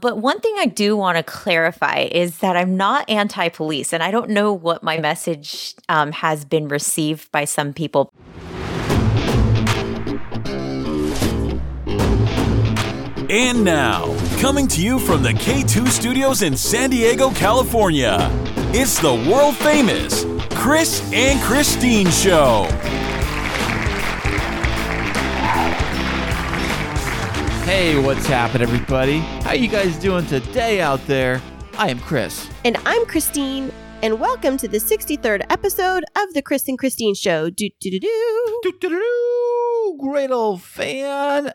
[0.00, 4.02] But one thing I do want to clarify is that I'm not anti police, and
[4.02, 8.10] I don't know what my message um, has been received by some people.
[13.28, 18.28] And now, coming to you from the K2 studios in San Diego, California,
[18.72, 20.24] it's the world famous
[20.54, 22.99] Kris and Kristine Show.
[27.64, 29.18] Hey, what's happening, everybody?
[29.18, 31.40] How you guys doing today out there?
[31.78, 32.50] I am Kris.
[32.64, 33.70] And I'm Kristine,
[34.02, 37.48] and welcome to the 63rd episode of the Kris and Kristine Show.
[37.48, 38.60] Do do do do.
[38.64, 39.98] Doo-doo-doo.
[40.00, 41.52] Great old fantastic.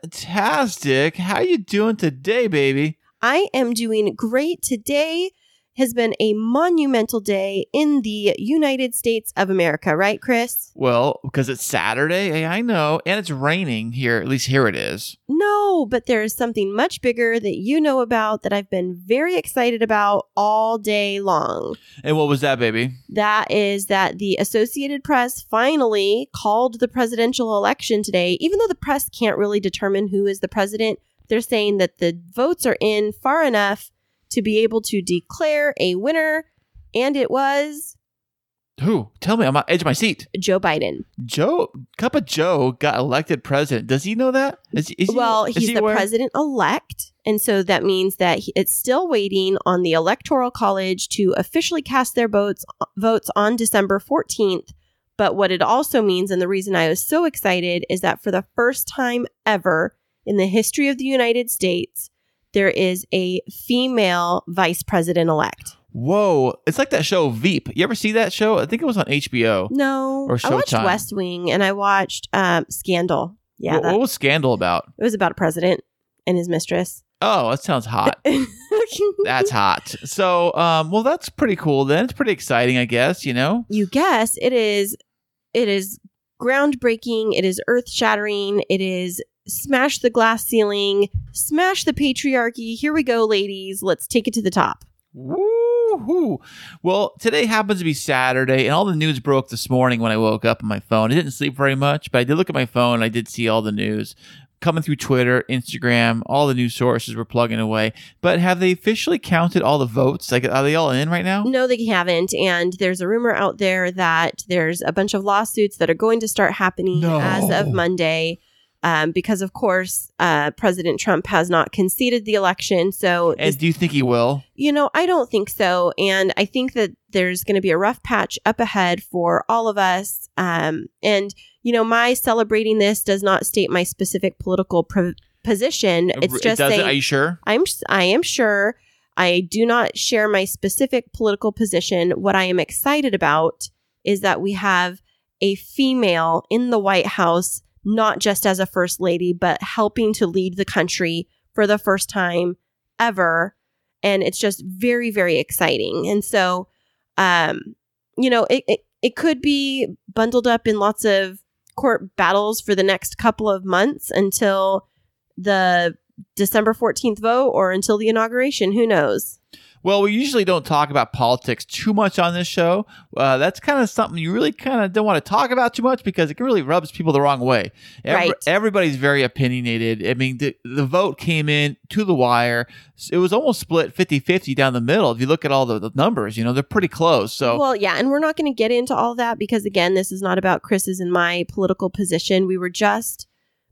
[1.18, 2.98] How you doing today, baby?
[3.22, 5.32] I am doing great today.
[5.77, 10.71] Has been a monumental day in the United States of America, right, Kris?
[10.73, 14.20] Well, because it's Saturday, hey, I know, and it's raining here.
[14.20, 15.17] At least here it is.
[15.27, 19.35] No, but there is something much bigger that you know about that I've been very
[19.35, 21.76] excited about all day long.
[22.05, 22.93] And what was that, baby?
[23.10, 28.76] That is that the Associated Press finally called the presidential election today, even though the
[28.76, 30.99] press can't really determine who is the president.
[31.27, 33.91] They're saying that the votes are in far enough
[34.31, 36.45] to be able to declare a winner,
[36.93, 37.95] and it was
[38.82, 39.09] Who?
[39.21, 39.45] Tell me.
[39.45, 40.27] I'm on the edge of my seat.
[40.37, 41.05] Joe Biden.
[41.23, 43.87] Joe, Cup of Joe got elected president.
[43.87, 44.59] Does he know that?
[44.73, 45.95] Is, is he- well, is he's he the aware?
[45.95, 47.13] president elect.
[47.26, 51.82] And so that means that he, it's still waiting on the Electoral College to officially
[51.82, 52.65] cast their votes
[52.98, 54.70] votes on December 14th.
[55.17, 58.32] But what it also means, and the reason I was so excited, is that for
[58.32, 59.95] the first time ever
[60.26, 62.10] in the history of the United States,
[62.55, 65.75] there is a female vice president elect.
[65.91, 67.69] Whoa, it's like that show Veep.
[67.75, 68.57] You ever see that show?
[68.57, 69.69] I think it was on HBO.
[69.69, 70.51] No, Or Showtime.
[70.51, 73.38] I watched West Wing and I watched um, Scandal.
[73.59, 74.91] Yeah, what, that, what was Scandal about?
[74.97, 75.81] it was about a president
[76.25, 77.03] and his mistress.
[77.22, 78.19] Oh, that sounds hot.
[79.23, 79.95] That's hot.
[80.03, 81.85] So, um, well, that's pretty cool.
[81.85, 83.25] Then it's pretty exciting, I guess.
[83.25, 83.66] You know.
[83.69, 84.97] you guess it is
[85.53, 86.00] it is
[86.41, 93.03] groundbreaking it is earth-shattering it is smash the glass ceiling smash the patriarchy here we
[93.03, 96.39] go ladies let's take it to the top Woo-hoo.
[96.83, 100.17] Well, today happens to be Saturday, and all the news broke this morning when I
[100.17, 101.09] woke up on my phone.
[101.09, 102.95] I didn't sleep very much, but I did look at my phone.
[102.95, 104.13] And I did see all the news
[104.59, 106.22] coming through Twitter, Instagram.
[106.25, 107.94] All the news sources were plugging away.
[108.19, 110.29] But have they officially counted all the votes?
[110.33, 111.44] Like, are they all in right now?
[111.44, 115.77] no they haven't and there's a rumor out there that there's a bunch of lawsuits
[115.77, 117.22] that are going to start happening No.
[117.22, 118.39] as of monday
[118.85, 123.56] um, because of course uh, president trump has not conceded the election so And this
[123.56, 124.44] do you think he will?
[124.56, 125.91] You know, I don't think so.
[125.97, 129.68] And I think that there's going to be a rough patch up ahead for all
[129.68, 130.29] of us.
[130.38, 135.13] Um, and, you know, my celebrating this does not state my specific political pro-
[135.44, 136.12] position.
[136.22, 136.78] It's just doesn't.
[136.78, 137.40] saying, Are you sure?
[137.45, 138.75] I'm, I am sure
[139.18, 142.12] I do not share my specific political position.
[142.12, 143.69] What I am excited about
[144.03, 145.01] is that we have
[145.41, 150.28] a female in the White House, not just as a first lady, but helping to
[150.28, 152.57] lead the country for the first time
[153.00, 153.56] ever.
[154.03, 156.07] And it's just very, very exciting.
[156.07, 156.68] And so,
[157.18, 157.75] um,
[158.18, 161.40] you know, it, it, it could be bundled up in lots of
[161.75, 164.88] court battles for the next couple of months until
[165.38, 165.95] the
[166.35, 168.72] December 14th vote or until the inauguration.
[168.72, 169.40] Who knows?
[169.85, 172.88] Well, we usually don't talk about politics too much on this show.
[173.16, 175.84] Uh, that's kind of something you really kind of don't want to talk about too
[175.84, 177.72] much because it really rubs people the wrong way.
[178.03, 178.34] Every- Right.
[178.47, 180.03] Everybody's very opinionated.
[180.07, 182.66] I mean, the, the vote came in to the wire.
[183.12, 185.12] It was almost split 50 50 down the middle.
[185.12, 187.31] If you look at all the, the numbers, you know, they're pretty close.
[187.31, 190.12] So, Well, yeah, and we're not going to get into all that because again, this
[190.12, 192.47] is not about Kris's and my political position.
[192.47, 193.28] We were just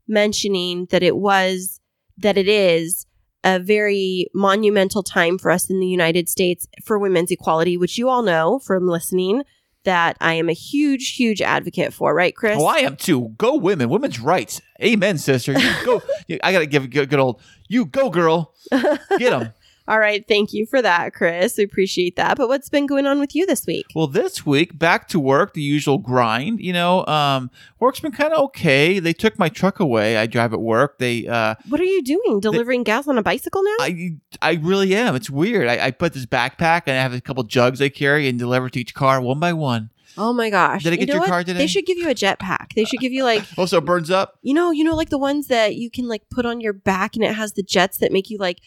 [0.06, 1.80] mentioning that it was
[2.18, 3.06] that it is
[3.44, 8.08] a very monumental time for us in the United States for women's equality, which you
[8.08, 9.42] all know from listening
[9.84, 12.56] that I am a huge, huge advocate for, right, Kris?
[12.58, 13.34] oh, I am too.
[13.36, 13.90] Go women.
[13.90, 14.62] Women's rights.
[14.82, 15.52] Amen, sister.
[15.52, 16.02] You go.
[16.42, 18.54] I got to give a good, good old, you go, girl.
[18.70, 19.52] Get them.
[19.86, 21.58] All right, thank you for that, Kris.
[21.58, 22.38] We appreciate that.
[22.38, 23.84] But what's been going on with you this week?
[23.94, 26.60] Well, this week, back to work, the usual grind.
[26.60, 28.98] You know, um, work's been kind of okay.
[28.98, 30.16] They took my truck away.
[30.16, 30.98] I drive at work.
[30.98, 32.40] They, uh, What are you doing?
[32.40, 33.76] Delivering gas on a bicycle now?
[33.80, 35.14] I, I really am.
[35.16, 35.68] It's weird.
[35.68, 38.70] I, I put this backpack and I have a couple jugs I carry and deliver
[38.70, 39.90] to each car one by one.
[40.16, 40.82] oh my gosh!
[40.84, 41.28] Did I You get know your what?
[41.28, 41.58] car today?
[41.58, 42.72] They should give you a jetpack.
[42.74, 44.38] They should give you like Also, it burns up.
[44.40, 47.16] you know, you know, like the ones that you can like put on your back
[47.16, 48.60] and it has the jets that make you like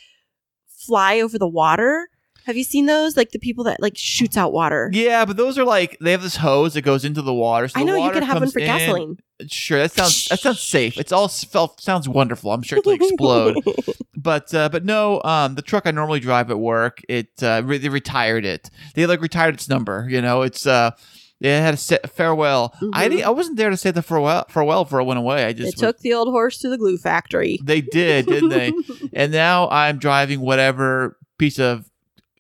[0.88, 2.08] fly over the water.
[2.46, 3.18] Have you seen those?
[3.18, 4.90] Like the people that like shoots out water.
[4.94, 7.68] Yeah, but those are like they have this hose that goes into the water.
[7.68, 8.66] So I know you could have one for in.
[8.66, 9.18] gasoline.
[9.50, 10.98] Sure, that sounds that sounds safe.
[10.98, 12.54] It's all felt sounds wonderful.
[12.54, 13.58] I'm sure it'll explode.
[14.16, 17.80] but uh, but no, um, the truck I normally drive at work, it uh, re-
[17.80, 18.70] they retired it.
[18.96, 20.08] They like retired its number.
[20.10, 20.92] You know, it's uh,
[21.40, 22.74] they had a sa- farewell.
[22.94, 23.10] I Mhm.
[23.12, 25.44] didn't, I wasn't there to say the farewell farewell before it went away.
[25.46, 27.60] I They just took the old horse to the glue factory.
[27.64, 28.74] they did, didn't they?
[29.14, 31.86] and now I'm driving whatever piece of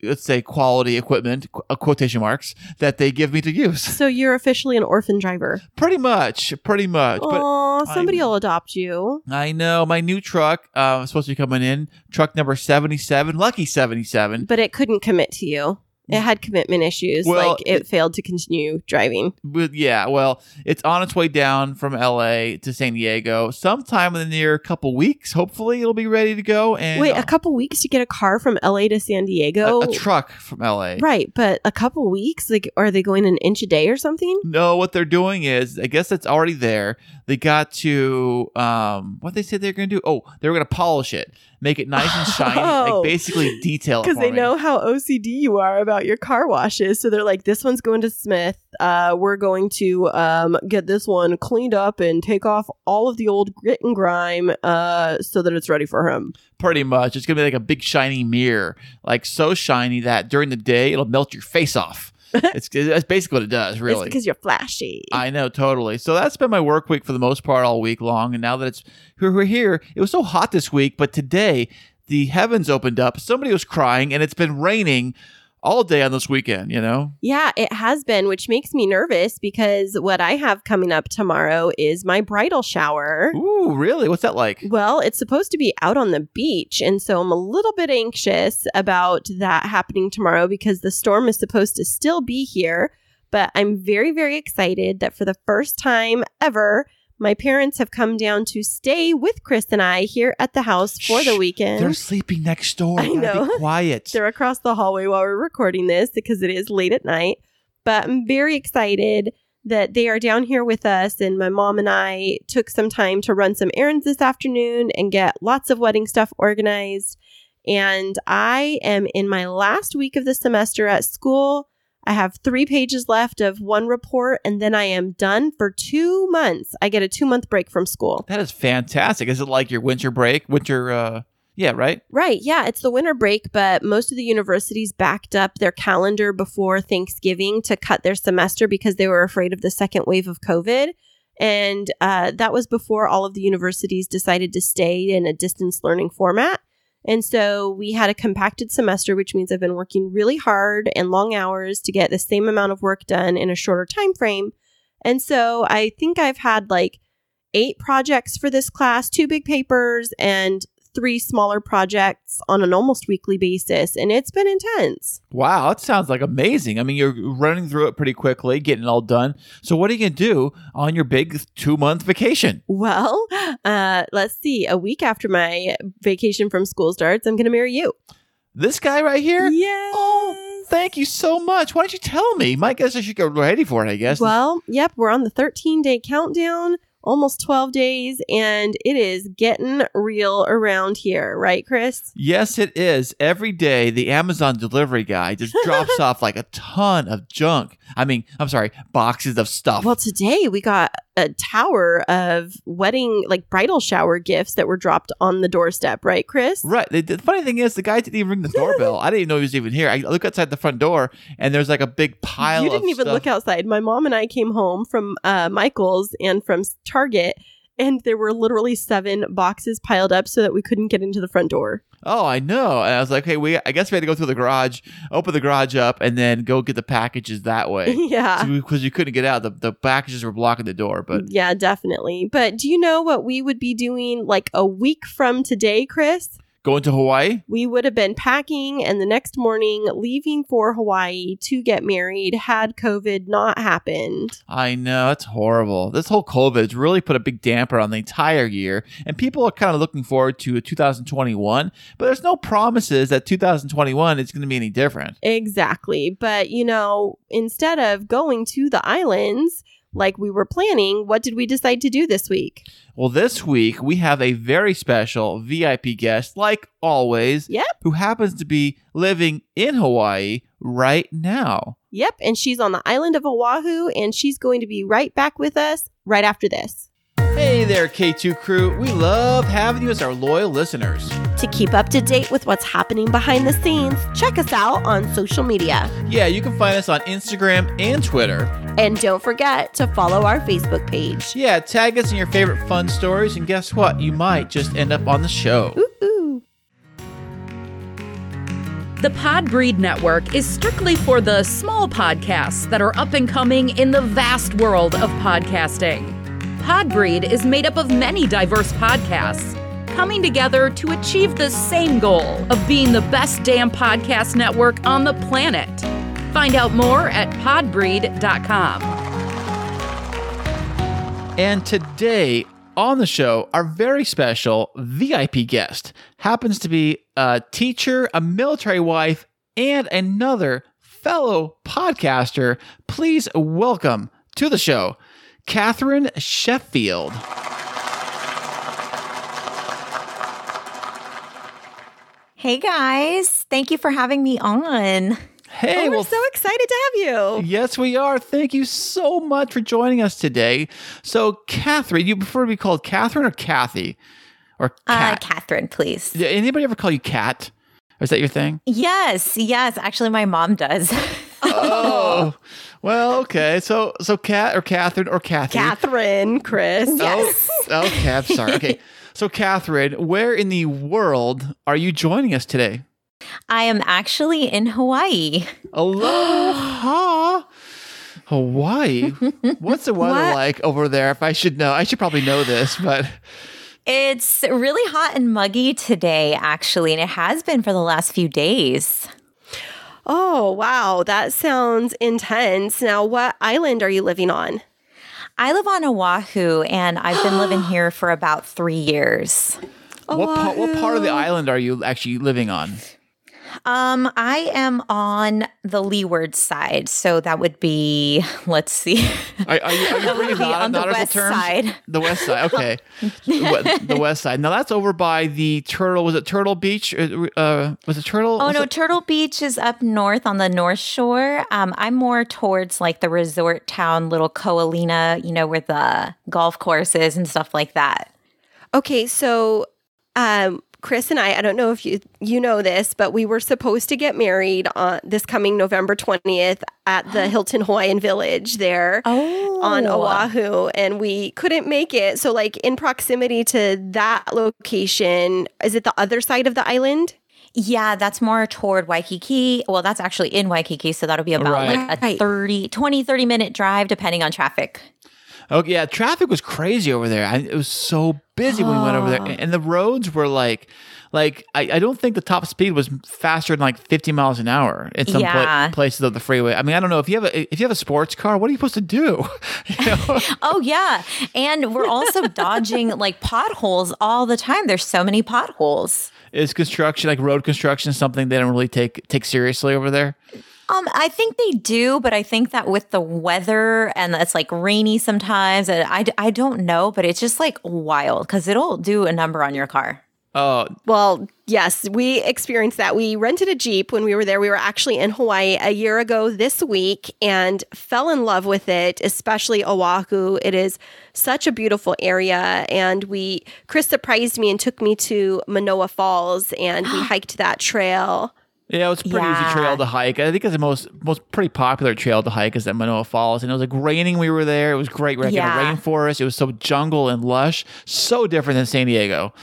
[0.04, 3.82] let's say quality equipment, qu- uh, quotation marks, that they give me to use.
[3.82, 5.60] So you're officially an orphan driver.
[5.76, 7.20] Pretty much, pretty much.
[7.22, 9.24] But Oh, somebody will adopt you.
[9.28, 11.90] I know my new truck uh, supposed to be coming in.
[12.12, 14.46] Truck number seventy-seven, lucky seventy-seven.
[14.46, 15.80] But it couldn't commit to you.
[16.10, 17.26] It had commitment issues.
[17.26, 19.34] Well, like it, failed to continue driving.
[19.44, 23.52] But yeah, well, it's on its way down from LA to San Diego.
[23.52, 26.78] Sometime in the near couple weeks, hopefully, it'll be ready to go.
[26.78, 29.82] And Wait, a couple weeks to get a car from LA to San a, Diego?
[29.82, 30.96] a truck from LA.
[31.02, 32.50] Right, but a couple weeks?
[32.50, 34.40] Like, are they going an inch a day or something?
[34.44, 36.98] No, what they're doing is, I guess it's already there.
[37.26, 40.02] They got to, um, what they said they're going to do?
[40.06, 43.02] Oh, they were going to polish it, make it nice and shiny, Oh.
[43.02, 44.38] like basically detail Because they me.
[44.38, 47.02] know how OCD you are about your car washes.
[47.02, 48.58] So they're like, this one's going to Smith.
[48.80, 53.18] Uh, we're going to um, get this one cleaned up and take off all of
[53.18, 56.34] the old grit and grime uh, so that it's ready for him.
[56.60, 60.30] Pretty much, it's going to be like a big shiny mirror, like so shiny that
[60.30, 62.12] during the day it'll melt your face off.
[62.34, 64.02] it's that's basically what it does, really.
[64.02, 65.04] It's because you're flashy.
[65.12, 65.98] I know, totally.
[65.98, 68.34] So that's been my work week for the most part all week long.
[68.34, 68.84] And now that it's
[69.20, 71.70] we're here, it was so hot this week, but today
[72.08, 73.20] the heavens opened up.
[73.20, 75.14] Somebody was crying, and it's been raining
[75.64, 76.72] all day on this weekend.
[76.72, 80.92] You know, Yeah, it has been, which makes me nervous because what I have coming
[80.92, 83.32] up tomorrow is my bridal shower.
[83.36, 84.08] ooh, really?
[84.10, 84.64] What's that like?
[84.70, 86.82] Well, it's supposed to be out on the beach.
[86.82, 91.38] And so I'm a little bit anxious about that happening tomorrow because the storm is
[91.40, 92.92] supposed to still be here.
[93.30, 96.86] But I'm very, very excited that for the first time ever,
[97.20, 101.00] my parents have come down to stay with Kris and I here at the house
[101.00, 101.82] for the weekend.
[101.84, 103.00] They're sleeping next door.
[103.02, 103.46] I know.
[103.46, 104.10] Be quiet.
[104.14, 107.38] They're across the hallway while we're recording this because it is late at night.
[107.84, 109.34] But I'm very excited
[109.66, 111.20] that they are down here with us.
[111.20, 115.12] And my mom and I took some time to run some errands this afternoon and
[115.12, 117.18] get lots of wedding stuff organized.
[117.66, 121.70] And I am in my last week of the semester at school.
[122.08, 126.28] I have three pages left of one report, and then I am done for two
[126.28, 126.74] months.
[126.82, 128.24] I get a two month break from school.
[128.30, 129.28] that is fantastic.
[129.28, 130.48] Is it like your winter break?
[130.48, 131.22] Winter, uh,
[131.56, 132.02] yeah, right.
[132.10, 132.40] Right.
[132.42, 132.66] Yeah.
[132.66, 137.62] It's the winter break, but most of the universities backed up their calendar before Thanksgiving
[137.64, 140.94] to cut their semester because they were afraid of the second wave of COVID.
[141.42, 145.82] And uh, that was before all of the universities decided to stay in a distance
[145.84, 146.62] learning format.
[147.08, 151.10] And so we had a compacted semester, which means I've been working really hard and
[151.10, 154.52] long hours to get the same amount of work done in a shorter time frame.
[155.06, 157.00] And so I think I've had like
[157.54, 160.64] eight projects for this class, two big papers, and
[160.94, 163.96] three smaller projects on an almost weekly basis.
[163.96, 165.22] And it's been intense.
[165.32, 166.80] Wow, that sounds like amazing.
[166.80, 169.36] I mean, you're running through it pretty quickly, getting it all done.
[169.62, 172.64] So, what are you gonna do on your big two month vacation?
[172.68, 173.28] Well,
[173.66, 174.66] uh, let's see.
[174.66, 177.94] A week after my vacation from school starts, I'm going to marry you.
[178.56, 179.48] This guy right here.
[179.48, 179.92] Yeah.
[179.94, 181.76] Oh, thank you so much.
[181.76, 182.56] Why don't you tell me?
[182.56, 183.90] My guess I should get ready for it.
[183.90, 184.20] I guess.
[184.20, 189.84] Well, yep, we're on the 13 day countdown, almost 12 days, and it is getting
[189.96, 192.12] real around here, right, Kris?
[192.16, 193.16] Yes, it is.
[193.20, 197.80] Every day, the Amazon delivery guy just drops off like a ton of junk.
[197.96, 199.86] I mean, I'm sorry, boxes of stuff.
[199.86, 205.12] Well, today we got a tower of wedding, like bridal shower gifts that were dropped
[205.20, 206.62] on the doorstep, right, Kris?
[206.64, 206.88] Right.
[206.90, 209.00] The, funny thing is, the guy didn't even ring the doorbell.
[209.02, 209.90] I didn't even know he was even here.
[209.90, 212.64] I look outside the front door, and there's like a big pile.
[212.64, 213.14] You didn't even stuff.
[213.14, 213.66] look outside.
[213.66, 216.64] My mom and I came home from uh, Michael's and from
[216.98, 217.36] Target,
[217.78, 221.28] and there were literally seven boxes piled up so that we couldn't get into the
[221.28, 221.84] front door.
[222.04, 222.82] Oh, I know.
[222.82, 223.58] And I was like, hey, we.
[223.66, 226.44] I guess we had to go through the garage, open the garage up, and then
[226.44, 227.94] go get the packages that way.
[227.98, 228.46] yeah.
[228.46, 229.44] Because you couldn't get out.
[229.44, 231.04] The, the packages were blocking the door.
[231.04, 232.30] But yeah, definitely.
[232.32, 236.38] But do you know what we would be doing like a week from today, Kris?
[236.68, 237.44] Going to Hawaii?
[237.48, 242.36] We would have been packing and the next morning leaving for Hawaii to get married
[242.36, 244.44] had COVID not happened.
[244.50, 245.10] I know.
[245.12, 245.92] it's horrible.
[245.92, 248.84] This whole COVID has really put a big damper on the entire year.
[249.06, 251.72] And people are kind of looking forward to 2021.
[251.98, 255.18] But there's no promises that 2021 is going to be any different.
[255.22, 256.18] Exactly.
[256.20, 259.64] But, you know, instead of going to the islands,
[259.98, 262.64] like we were planning, what did we decide to do this week?
[262.96, 267.66] Well, this week we have a very special VIP guest, like always, Yep.
[267.84, 271.78] who happens to be living in Hawaii right now.
[271.92, 272.16] Yep.
[272.22, 275.58] And she's on the island of Oahu, and she's going to be right back with
[275.58, 276.87] us right after this.
[277.20, 278.76] Hey there, K2 crew.
[278.78, 281.10] We love having you as our loyal listeners.
[281.38, 285.14] To keep up to date with what's happening behind the scenes, check us out on
[285.14, 285.90] social media.
[286.08, 288.46] Yeah, you can find us on Instagram and Twitter.
[288.80, 291.36] And don't forget to follow our Facebook page.
[291.36, 294.00] Yeah, tag us in your favorite fun stories, and guess what?
[294.00, 295.74] You might just end up on the show.
[295.78, 296.42] Ooh.
[299.02, 303.92] The Podbreed Network is strictly for the small podcasts that are up and coming in
[303.92, 306.17] the vast world of podcasting.
[306.68, 309.56] Podbreed is made up of many diverse podcasts
[309.96, 315.06] coming together to achieve the same goal of being the best damn podcast network on
[315.06, 315.70] the planet.
[316.34, 318.82] Find out more at podbreed.com.
[321.40, 322.44] And today
[322.76, 328.82] on the show, our very special VIP guest happens to be a teacher, a military
[328.82, 332.58] wife, and another fellow podcaster.
[332.90, 334.98] Please welcome to the show,
[335.48, 337.14] Catherine Sheffield.
[342.36, 345.18] Hey guys, thank you for having me on.
[345.50, 347.48] Hey, Oh, we're well, so excited to have you.
[347.48, 348.20] yes, we are.
[348.20, 350.68] Thank you so much for joining us today.
[351.02, 353.98] So, Catherine, you prefer to be called Catherine or Kathy?
[354.60, 356.12] Or Uh, Catherine, please.
[356.12, 357.50] Did anybody ever call you Cat?
[358.00, 358.62] Or is that your thing?
[358.68, 359.78] Yes, yes.
[359.80, 360.94] Actually, my mom does.
[361.44, 362.34] Oh,
[362.82, 363.60] well, okay.
[363.60, 365.54] So, so Cat or Catherine or Kathy?
[365.58, 366.90] Catherine, Kris.
[366.90, 367.50] Oh, yes.
[367.70, 368.14] Oh, okay.
[368.14, 368.54] I'm sorry.
[368.54, 368.80] Okay.
[369.14, 372.84] So, Catherine, where in the world are you joining us today?
[373.50, 375.44] I am actually in Hawaii.
[375.74, 377.42] Aloha.
[378.26, 379.10] Hawaii.
[379.58, 380.36] What's the weather What?
[380.36, 381.10] like over there?
[381.10, 383.10] If I should know, I should probably know this, but
[383.88, 388.28] It's really hot and muggy today, actually, and it has been for the last few
[388.30, 389.08] days.
[390.08, 391.04] Oh, wow.
[391.04, 392.82] That sounds intense.
[392.82, 394.62] Now, what island are you living on?
[395.38, 399.56] I live on Oahu, and I've been living here for about three years.
[400.08, 402.74] what, pa- what part of the island are you actually living on?
[403.66, 409.06] Um, I am on the leeward side, so that would be let's see.
[409.48, 411.36] Are, are you, are you bringing be on the nautical west terms?
[411.36, 411.76] side.
[411.88, 412.52] The west side.
[412.54, 412.78] Okay.
[413.26, 414.40] the the west side.
[414.40, 416.06] Now that's over by the Turtle.
[416.06, 416.94] Was it Turtle Beach?
[416.94, 418.42] Uh, Uh, was it Turtle?
[418.42, 421.46] Oh no, it- Turtle Beach is up north on the north shore.
[421.52, 426.16] Um, I'm more towards like the resort town, little Ko Olina, you know, where the
[426.30, 428.14] golf courses and stuff like that.
[428.74, 429.66] Okay, so
[430.16, 433.40] um, Kris and I, I don't know if you you know this, but we were
[433.40, 439.02] supposed to get married on this coming November 20th at the Hilton Hawaiian Village there
[439.06, 442.20] Oh, on Oahu and we couldn't make it.
[442.20, 447.16] So like in proximity to that location, is it the other side of the island?
[447.54, 449.64] Yeah, that's more toward Waikiki.
[449.68, 451.76] Well, that's actually in Waikiki, so that'll be about Right.
[451.76, 452.20] like a Right.
[452.20, 454.80] 30, 20, 30 minute drive depending on traffic.
[455.50, 457.26] Oh yeah, traffic was crazy over there.
[457.26, 460.28] I, it was so busy when we went over there, and, and the roads were
[460.28, 460.68] like,
[461.14, 464.48] like I, I don't think the top speed was faster than like 50 miles an
[464.50, 465.70] hour in some pla- Yeah.
[465.72, 466.54] places of the freeway.
[466.54, 468.38] I mean, I don't know if you have a if you have a sports car,
[468.38, 469.26] what are you supposed to do?
[469.68, 470.20] You know?
[470.42, 474.68] Oh yeah, and we're also dodging like potholes all the time.
[474.68, 476.12] There's so many potholes.
[476.34, 480.16] Is construction like road construction something they don't really take take seriously over there?
[480.70, 484.52] Um, I think they do, but I think that with the weather and it's like
[484.52, 489.06] rainy sometimes, and I, I don't know, but it's just like wild because it'll do
[489.06, 490.04] a number on your car.
[490.36, 492.96] Oh, Well, yes, we experienced that.
[492.96, 494.40] We rented a Jeep when we were there.
[494.40, 498.70] We were actually in Hawaii a year ago this week and fell in love with
[498.70, 500.38] it, especially Oahu.
[500.44, 500.78] It is
[501.14, 502.68] such a beautiful area.
[502.70, 507.60] And we, Kris surprised me and took me to Manoa Falls and we hiked that
[507.60, 508.36] trail.
[508.70, 509.50] Yeah, it was a pretty Yeah.
[509.50, 510.20] easy trail to hike.
[510.20, 513.42] I think it's the most most pretty popular trail to hike is at Manoa Falls.
[513.44, 514.18] And it was like raining.
[514.18, 514.74] We were there.
[514.74, 515.18] It was great.
[515.18, 515.62] We were Yeah.
[515.62, 516.20] in a rainforest.
[516.20, 517.64] It was so jungle and lush.
[517.86, 519.34] So different than San Diego.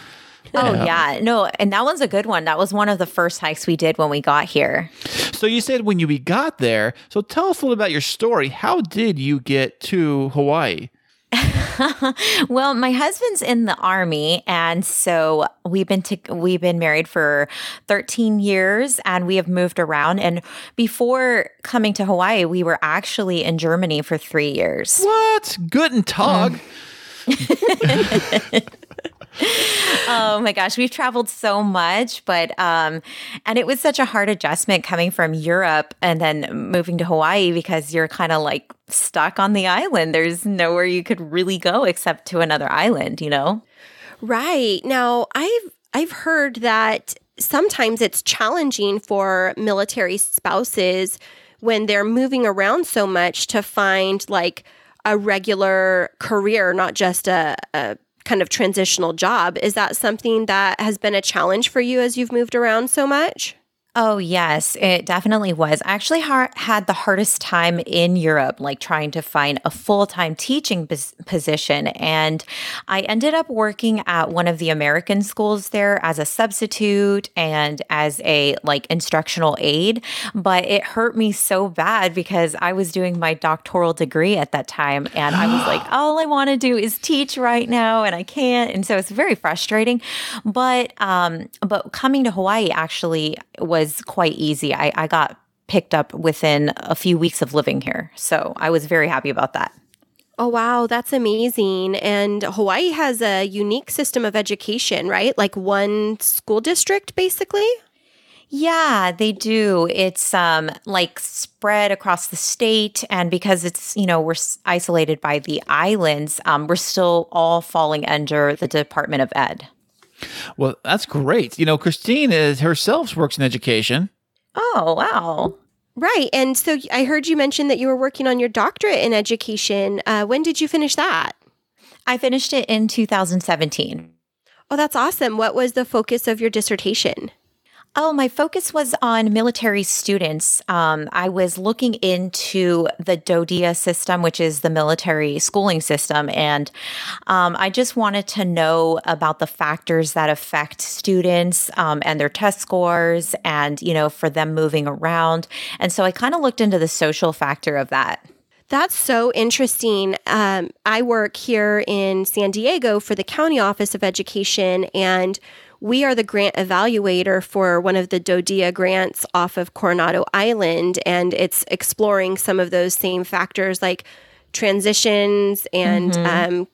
[0.57, 2.45] Oh yeah, no, and that one's a good one.
[2.45, 4.89] That was one of the first hikes we did when we got here.
[5.33, 6.93] So you said when you we got there.
[7.09, 8.51] So tell us a little about your story.
[8.51, 10.91] How did you get to Hawaii?
[12.49, 17.49] Well, my husband's in the army, and so we've been to, we've been married for
[17.87, 20.19] 13 years, and we have moved around.
[20.21, 20.43] And
[20.77, 25.01] before coming to Hawaii, we were actually in Germany for three years.
[25.03, 25.59] What?
[25.69, 26.61] Good Guten Tag.
[27.27, 28.69] Mm.
[30.09, 33.03] oh my gosh, we've traveled so much, but um
[33.47, 37.53] and it was such a hard adjustment coming from Europe and then moving to Hawaii
[37.53, 40.15] because you're kind of like stuck on the island.
[40.15, 43.63] There's nowhere you could really go except to another island, you know?
[44.21, 44.81] Right.
[44.85, 51.19] Now, I've I've heard that sometimes it's challenging for military spouses
[51.61, 54.65] when they're moving around so much to find like
[55.05, 59.59] a regular career, not just a, a kind of transitional job.
[59.63, 63.07] Is that something that has been a challenge for you as you've moved around so
[63.07, 63.57] much?
[63.97, 65.81] Oh, yes, it definitely was.
[65.85, 70.05] I actually ha- had the hardest time in Europe, like trying to find a full
[70.05, 71.87] time teaching pos- position.
[71.87, 72.45] And
[72.89, 77.83] I ended up working at one of the American schools there as a substitute and
[77.89, 80.03] as a like instructional aid.
[80.35, 84.67] But it hurt me so bad because I was doing my doctoral degree at that
[84.67, 85.07] time.
[85.15, 88.25] And I was like, all I want to do is teach right now, and I
[88.25, 88.73] can't.
[88.73, 90.03] And so it's very frustrating.
[90.45, 94.75] But, um, but coming to Hawaii actually was was quite easy.
[94.75, 98.11] I, I got picked up within a few weeks of living here.
[98.17, 99.73] So I was very happy about that.
[100.39, 100.87] Oh, wow.
[100.87, 101.97] That's amazing.
[101.97, 105.37] And Hawaii has a unique system of education, right?
[105.39, 107.69] Like one school district, basically?
[108.49, 109.89] Yeah, they do.
[109.91, 115.39] It's um like spread across the state and because it's, you know, we're isolated by
[115.41, 119.69] the islands, um we're still all falling under the Department of Ed.
[120.57, 121.59] Well, that's great.
[121.59, 124.11] You know, Kristine is herself works in education.
[124.55, 125.55] Oh, wow.
[125.97, 126.29] Right.
[126.33, 130.03] And so I heard you mention that you were working on your doctorate in education.
[130.07, 131.33] Uh, when did you finish that?
[132.07, 134.11] I finished it in 2017.
[134.71, 135.37] Oh, that's awesome.
[135.37, 137.31] What was the focus of your dissertation?
[137.97, 140.61] Oh, my focus was on military students.
[140.67, 146.29] Um, I was looking into the DoDEA system, which is the military schooling system.
[146.31, 146.73] And
[147.29, 152.29] um, I just wanted to know about the factors that affect students um, and their
[152.29, 155.47] test scores and, you know, for them moving around.
[155.79, 158.27] And so I kind of looked into the social factor of that.
[158.71, 160.17] That's so interesting.
[160.27, 165.39] Um, I work here in San Diego for the County Office of Education, and
[165.85, 170.99] we are the grant evaluator for one of the DoDEA grants off of Coronado Island,
[171.05, 174.05] and it's exploring some of those same factors like
[174.55, 176.63] transitions and mm-hmm.
[176.63, 176.69] um,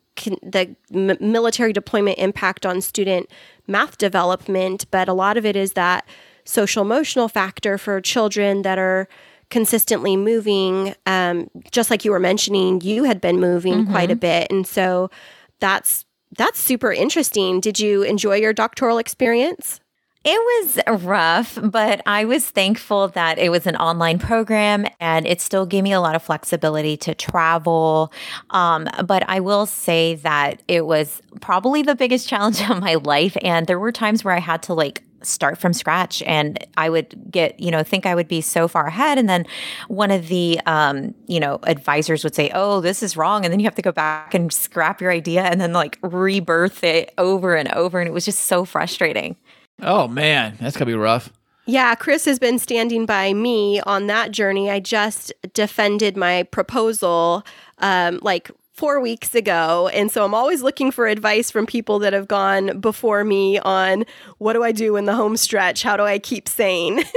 [0.49, 3.29] the m- military deployment impact on student
[3.67, 4.87] math development.
[4.93, 6.07] But a lot of it is that
[6.45, 9.09] social emotional factor for children that are
[9.49, 10.95] consistently moving.
[11.07, 13.91] Um, just like you were mentioning, you had been moving mm-hmm.
[13.91, 14.53] quite a bit.
[14.53, 15.11] And so
[15.59, 16.05] that's
[16.37, 17.61] that's super interesting.
[17.61, 19.81] Did you enjoy your doctoral experience?
[20.23, 25.41] It was rough, but I was thankful that it was an online program and it
[25.41, 28.13] still gave me a lot of flexibility to travel.
[28.51, 33.35] Um, but I will say that it was probably the biggest challenge of my life.
[33.41, 37.15] And there were times where I had to like start from scratch and i would
[37.31, 39.19] get you know think i would be so far ahead.
[39.19, 39.47] And then
[39.89, 43.61] one of the um, you know advisors would say oh this is wrong and then
[43.61, 47.55] you have to go back and scrap your idea and then like rebirth it over
[47.55, 49.37] and over and it was just so frustrating.
[49.83, 51.33] Oh man that's gonna be rough.
[51.67, 54.71] Yeah, Kris has been standing by me on that journey.
[54.71, 57.45] I just defended my proposal
[57.79, 59.89] um, like four weeks ago.
[59.93, 64.07] And so I'm always looking for advice from people that have gone before me on
[64.39, 65.83] what do I do in the home stretch?
[65.83, 67.03] How do I keep sane?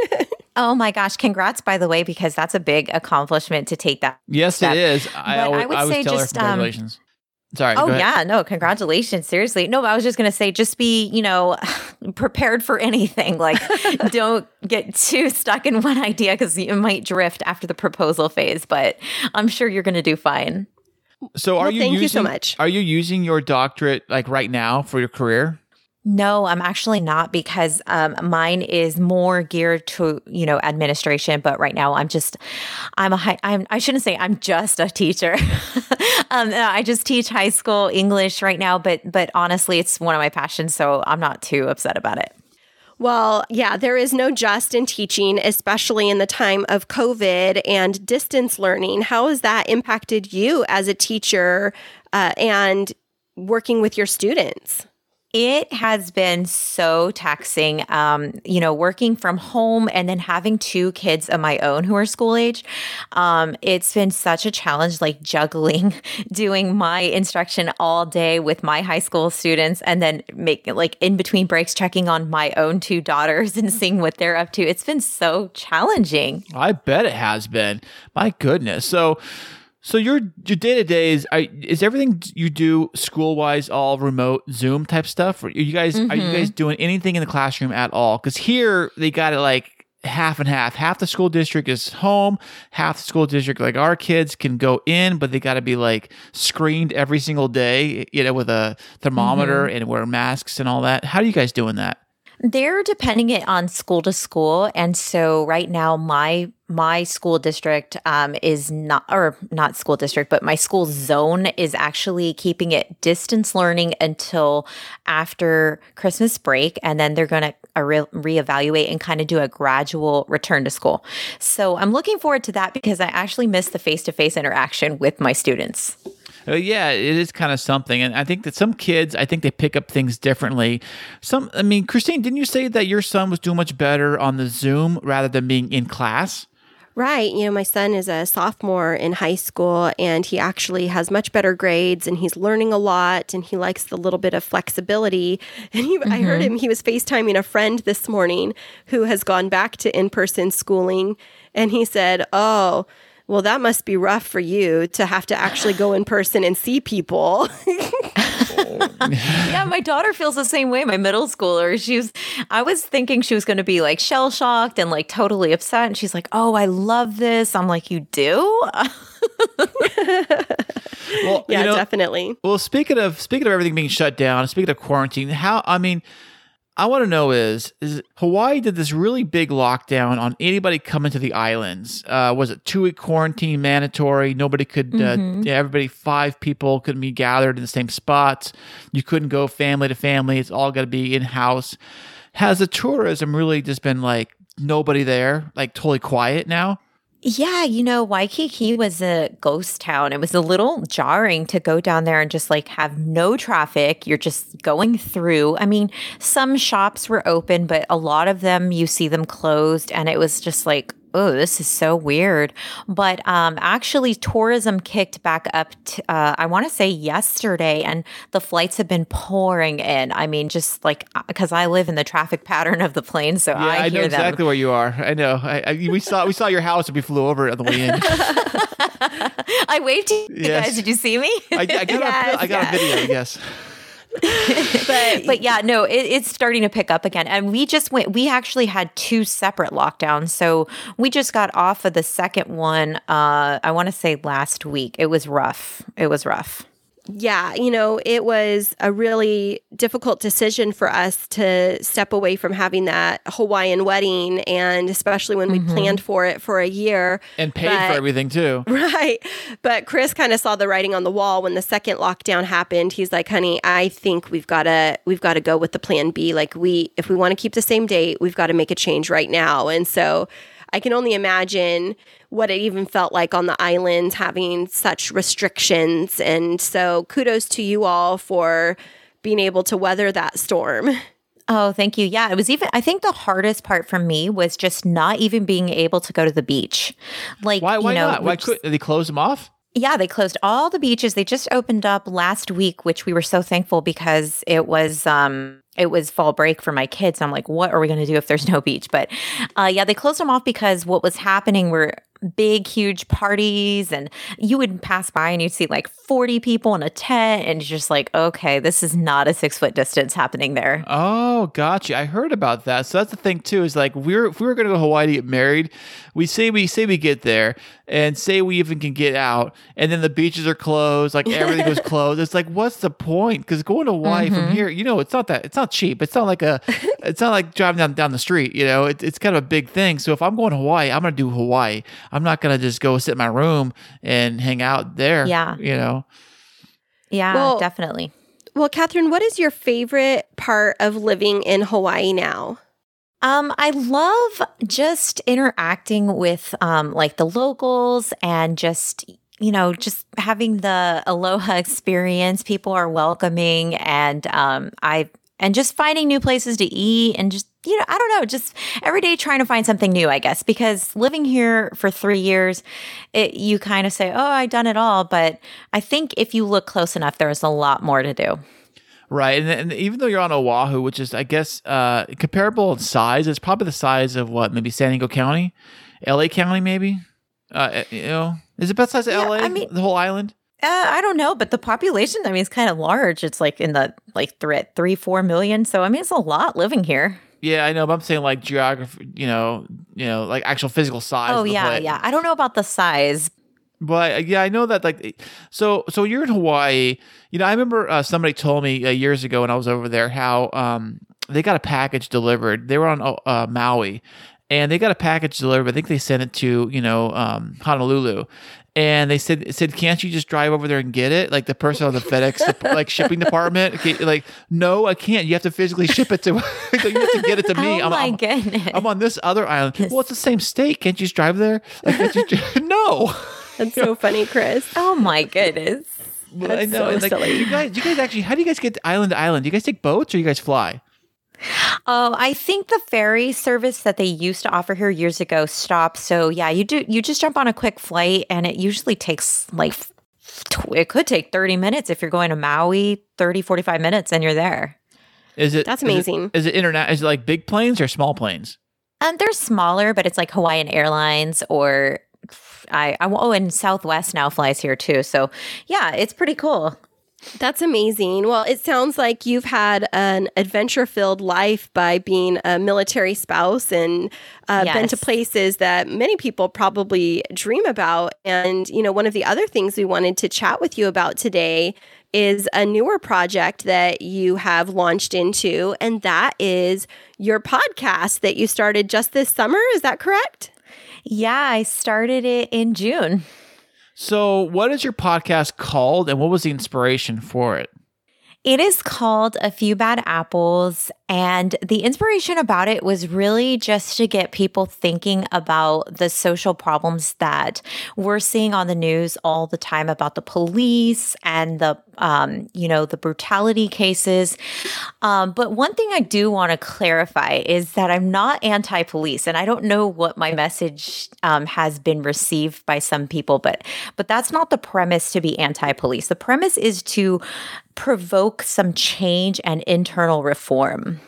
[0.56, 1.18] Oh my gosh!
[1.18, 4.20] Congrats, by the way, because that's a big accomplishment to take that.
[4.28, 4.76] Yes, step.
[4.76, 5.08] it is.
[5.16, 7.00] I, I, I would I say just um, congratulations.
[7.00, 7.04] Um,
[7.56, 7.76] Sorry.
[7.76, 9.28] Oh yeah, no, congratulations.
[9.28, 9.86] Seriously, no.
[9.86, 11.56] I was just gonna say, just be, you know,
[12.16, 13.38] prepared for anything.
[13.38, 13.62] Like,
[14.12, 18.66] don't get too stuck in one idea because you might drift after the proposal phase.
[18.66, 18.98] But
[19.36, 20.66] I'm sure you're gonna do fine.
[21.36, 22.56] So are well, you thank using, you so much.
[22.60, 25.60] Are you using your doctorate like right now for your career?
[26.06, 31.40] No, I'm actually not because um, mine is more geared to you know administration.
[31.40, 32.36] But right now, I'm just
[32.98, 35.34] I'm a high, I'm I shouldn't say I'm just a teacher.
[36.30, 38.78] um, I just teach high school English right now.
[38.78, 42.34] But but honestly, it's one of my passions, so I'm not too upset about it.
[43.04, 48.06] Well, yeah, there is no just in teaching, especially in the time of COVID and
[48.06, 49.02] distance learning.
[49.02, 51.74] How has that impacted you as a teacher
[52.14, 52.94] uh, and
[53.36, 54.88] working with your students?
[55.34, 60.92] It has been so taxing, um, you know, working from home and then having two
[60.92, 62.64] kids of my own who are school age.
[63.14, 65.96] Um, it's been such a challenge, like juggling,
[66.32, 71.18] doing my instruction all day with my high school students and then making like in
[71.18, 74.62] between breaks, checking on my own two daughters and seeing what they're up to.
[74.62, 76.44] It's been so challenging.
[76.54, 77.82] I bet it has been.
[78.14, 78.86] My goodness.
[78.86, 79.18] So,
[79.84, 84.00] So your your day to day is I, is everything you do school wise all
[84.00, 85.44] remote Zoom type stuff?
[85.44, 86.56] Are you guys are you guys mm-hmm.
[86.56, 88.18] doing anything in the classroom at all?
[88.18, 90.76] Because here they got it like half and half.
[90.76, 92.40] Half the school district is home.
[92.72, 95.76] Half the school district, like our kids, can go in, but they got to be
[95.76, 99.76] like screened every single day, you know, with a thermometer mm-hmm.
[99.76, 101.04] and wear masks and all that.
[101.04, 102.03] How are you guys doing that?
[102.40, 107.98] They're depending it on school to school, and so right now my my school district
[108.06, 113.00] um, is not or not school district, but my school zone is actually keeping it
[113.02, 114.68] distance learning until
[115.06, 119.40] after Christmas break, and then they're going to uh, re- reevaluate and kind of do
[119.40, 121.06] a gradual return to school.
[121.40, 124.98] So I'm looking forward to that because I actually miss the face to face interaction
[124.98, 125.98] with my students.
[126.48, 129.44] Uh, yeah, it is kind of something, and I think that some kids, I think
[129.44, 130.82] they pick up things differently.
[131.22, 134.38] Some, I mean, Kristine, didn't you say that your son was doing much better on
[134.38, 136.48] the Zoom rather than being in class?
[136.96, 137.32] Right.
[137.32, 141.32] You know, my son is a sophomore in high school and he actually has much
[141.32, 145.40] better grades and he's learning a lot and he likes the little bit of flexibility.
[145.74, 148.54] And he, I heard him, he was FaceTiming a friend this morning
[148.88, 151.18] who has gone back to in person schooling.
[151.56, 152.86] And he said, Oh,
[153.28, 156.58] well, that must be rough for you to have to actually go in person and
[156.58, 157.48] see people.
[157.68, 160.84] yeah, my daughter feels the same way.
[160.84, 162.12] My middle schooler, she was,
[162.52, 165.88] I was thinking she was going to be like shell shocked and like totally upset.
[165.88, 167.56] And she's like, oh, I love this.
[167.56, 168.38] I'm like, you do?
[171.24, 172.36] Well, yeah, you know, definitely.
[172.44, 176.02] Well, speaking of speaking of everything being shut down, speaking of quarantine, how I mean,
[176.76, 181.12] I want to know is is Hawaii did this really big lockdown on anybody coming
[181.12, 182.04] to the islands?
[182.08, 184.34] Uh, was it two week quarantine mandatory?
[184.34, 188.54] Nobody could, uh, yeah, everybody five people couldn't be gathered in the same spots.
[188.92, 190.40] You couldn't go family to family.
[190.40, 191.78] It's all got to be in house.
[192.34, 196.80] Has the tourism really just been like nobody there, like totally quiet now?
[197.26, 200.12] Yeah, you know, Waikiki was a ghost town.
[200.12, 204.06] It was a little jarring to go down there and just like have no traffic.
[204.06, 205.56] You're just going through.
[205.58, 209.90] I mean, some shops were open, but a lot of them you see them closed
[209.94, 212.54] and it was just like, oh, this is so weird.
[212.88, 218.04] But um actually tourism kicked back up to, uh I want to say yesterday and
[218.32, 220.12] the flights have been pouring in.
[220.12, 223.52] I mean, just like cuz I live in the traffic pattern of the plane, so
[223.52, 224.94] Yeah, I, I, know them exactly where you are.
[224.98, 225.40] I know.
[225.44, 227.82] I, I, we saw we saw your house and we flew over on the way
[227.88, 228.00] in.
[229.70, 230.66] I waved to you Yes.
[230.68, 230.76] guys.
[230.76, 231.32] Did you see me?
[231.52, 232.74] I, I got Yes, a, I got yes.
[232.76, 233.14] a video.
[233.14, 233.38] Yes.
[234.88, 237.28] but but yeah, no, it, it's starting to pick up again.
[237.28, 238.14] And we just went.
[238.14, 242.98] We actually had two separate lockdowns, so we just got off of the second one.
[243.08, 244.96] Uh, I want to say last week.
[245.00, 245.84] It was rough.
[245.98, 246.66] It was rough.
[247.08, 252.54] Yeah, you know, it was a really difficult decision for us to step away from
[252.54, 255.74] having that Hawaiian wedding, and especially when we mm-hmm.
[255.74, 257.20] planned for it for a year.
[257.38, 258.64] And paid But- for everything too.
[258.94, 259.26] Right.
[259.62, 262.94] But Kris kind of saw the writing on the wall when the second lockdown happened.
[262.94, 266.12] He's like, "Honey, I think we've got to we've got to go with the plan
[266.12, 266.34] B.
[266.34, 268.76] Like we if we want to keep the same date, we've got to make a
[268.76, 270.28] change right now." And so
[270.74, 271.96] I can only imagine
[272.30, 276.20] what it even felt like on the islands having such restrictions.
[276.20, 278.76] And so kudos to you all for
[279.22, 280.90] being able to weather that storm.
[281.48, 282.08] Oh, thank you.
[282.08, 282.70] Yeah, it was even.
[282.74, 286.26] I think the hardest part for me was just not even being able to go
[286.26, 286.96] to the beach.
[287.44, 287.78] Like, Why?
[287.78, 288.24] Why you know, not?
[288.24, 289.52] Why we could they close them off?
[289.76, 291.16] Yeah, they closed all the beaches.
[291.16, 295.63] They just opened up last week, which we were so thankful because it was um
[295.78, 297.22] it was fall break for my kids.
[297.22, 298.88] I'm like, what are we going to do if there's no beach?
[298.92, 299.12] But
[299.56, 304.10] uh, yeah, they closed them off because what was happening were big, huge parties, and
[304.38, 307.78] you would pass by and you'd see like 40 people in a tent, and you're
[307.78, 310.84] just like, okay, this is not a six foot distance happening there.
[310.88, 311.98] Oh, gotcha.
[311.98, 312.86] I heard about that.
[312.86, 313.64] So that's the thing too.
[313.64, 315.70] Is like we're if we were going to go to Hawaii to get married,
[316.14, 317.56] we say we say we get there
[317.88, 321.68] and say we even can get out, and then the beaches are closed, like everything
[321.68, 322.20] was closed.
[322.20, 323.42] It's like what's the point?
[323.42, 324.54] Because going to Hawaii from mm-hmm.
[324.54, 326.02] here, you know, it's not that it's not cheap.
[326.02, 326.62] It's not like a,
[327.04, 328.56] it's not like driving down down the street.
[328.56, 330.00] You know, it, it's kind of a big thing.
[330.00, 331.84] So if I'm going to Hawaii, I'm going to do Hawaii.
[332.12, 335.26] I'm not going to just go sit in my room and hang out there.
[335.28, 335.56] Yeah.
[335.58, 336.06] you know.
[337.10, 338.12] Yeah, Well- definitely.
[338.56, 342.60] Well, Catherine, what is your favorite part of living in Hawaii now?
[343.24, 350.06] Um, I love just interacting with um like the locals and just you know just
[350.18, 352.44] having the aloha experience.
[352.44, 357.48] People are welcoming and um I and just finding new places to eat and just
[357.66, 360.44] you know I don't know just every day trying to find something new I guess
[360.44, 362.64] because living here for 3 years
[363.14, 365.40] it you kind of say oh I've done it all but
[365.72, 368.40] I think if you look close enough there's a lot more to do.
[369.10, 372.80] Right, and, and even though you're on Oahu, which is I guess uh, comparable in
[372.80, 375.54] size, it's probably the size of what maybe San Diego County,
[376.08, 376.28] L.A.
[376.30, 376.98] County, maybe.
[377.52, 379.36] Uh, you know, Is it about the size of Yeah, LA?
[379.36, 380.34] I mean- the whole island?
[380.64, 383.24] Uh, I don't know, but the population, I mean, it's kind of large.
[383.24, 385.66] It's like in the like three, three, four million.
[385.66, 387.20] So I mean, it's a lot living here.
[387.42, 391.02] Yeah, I know, but I'm saying like geography, you know, you know, like actual physical
[391.02, 391.32] size.
[391.34, 391.84] oh of the yeah, place.
[391.84, 392.00] yeah.
[392.02, 393.30] I don't know about the size.
[393.82, 396.98] But uh, yeah, I know that like so so you're in Hawaii.
[397.32, 399.90] You know, I remember uh, somebody told me uh, years ago when I was over
[399.90, 402.70] there how um they got a package delivered.
[402.70, 404.02] They were on uh, Maui,
[404.50, 405.68] and they got a package delivered.
[405.68, 408.24] I think they sent it to you know um, Honolulu.
[408.76, 411.54] And they said said, "Can't you just drive over there and get it?" Like the
[411.54, 415.28] person on the FedEx like shipping department, okay, like, "No, I can't.
[415.28, 416.32] You have to physically ship it to.
[416.34, 417.82] you have to get it to me.
[417.82, 418.70] oh I'm, my I'm, goodness.
[418.74, 419.76] I'm on this other island.
[419.92, 420.82] Well, it's the same state.
[420.82, 421.62] Can't you just drive there?
[421.84, 423.14] Like, can't you ju- no.
[423.60, 424.68] That's so funny, Kris.
[424.76, 425.86] oh my goodness.
[426.34, 426.92] Well, I know.
[426.94, 427.38] so like, silly.
[427.38, 429.44] You guys, you guys actually, how do you guys get island to island?
[429.44, 430.82] Do you guys take boats or you guys fly?
[431.86, 435.98] Oh, I think the ferry service that they used to offer here years ago stopped.
[435.98, 439.52] So yeah, you do you just jump on a quick flight and it usually takes
[439.52, 439.74] like
[440.74, 444.34] it could take 30 minutes if you're going to Maui, 30 45 minutes and you're
[444.34, 444.80] there.
[445.36, 445.66] Is it?
[445.66, 446.32] That's amazing.
[446.34, 446.92] Is it, internet?
[446.92, 448.58] Is it like big planes or small planes?
[449.02, 452.00] And they're smaller, but it's like Hawaiian Airlines or
[452.72, 455.04] I, I oh and Southwest now flies here too.
[455.04, 455.30] So
[455.68, 456.78] yeah, it's pretty cool.
[457.40, 458.28] That's amazing.
[458.28, 463.72] Well, it sounds like you've had an adventure filled life by being a military spouse
[463.72, 464.12] and
[464.48, 468.14] uh, been to places that many people probably dream about.
[468.24, 471.18] And, you know, one of the other things we wanted to chat with you about
[471.18, 471.76] today
[472.14, 478.38] is a newer project that you have launched into, and that is your podcast that
[478.38, 479.58] you started just this summer.
[479.74, 480.52] Is that correct?
[481.04, 483.24] Yeah, I started it in June.
[484.04, 487.70] So, what is your podcast called, and what was the inspiration for it?
[488.44, 490.92] It is called A Few Bad Apples.
[491.14, 496.56] And the inspiration about it was really just to get people thinking about the social
[496.56, 497.62] problems that
[497.96, 502.68] we're seeing on the news all the time about the police and the, um, you
[502.68, 504.40] know, the brutality cases.
[505.04, 509.28] Um, but one thing I do want to clarify is that I'm not anti police.
[509.28, 513.64] And I don't know what my message um, has been received by some people, but,
[513.98, 516.08] but that's not the premise to be anti police.
[516.08, 517.22] The premise is to
[517.76, 521.00] provoke some change and internal reform.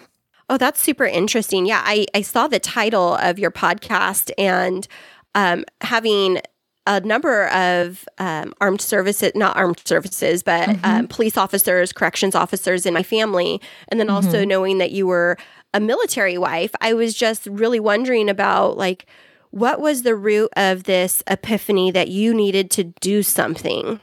[0.49, 1.65] Oh, that's super interesting.
[1.65, 4.87] Yeah, I, I saw the title of your podcast and
[5.33, 6.39] um, having
[6.87, 12.85] a number of um, armed services, not armed services, but um, police officers, corrections officers
[12.85, 13.59] in my family.
[13.87, 15.35] And then also knowing that you were
[15.73, 19.07] a military wife, I was just really wondering about like,
[19.49, 23.99] what was the root of this epiphany that you needed to do something?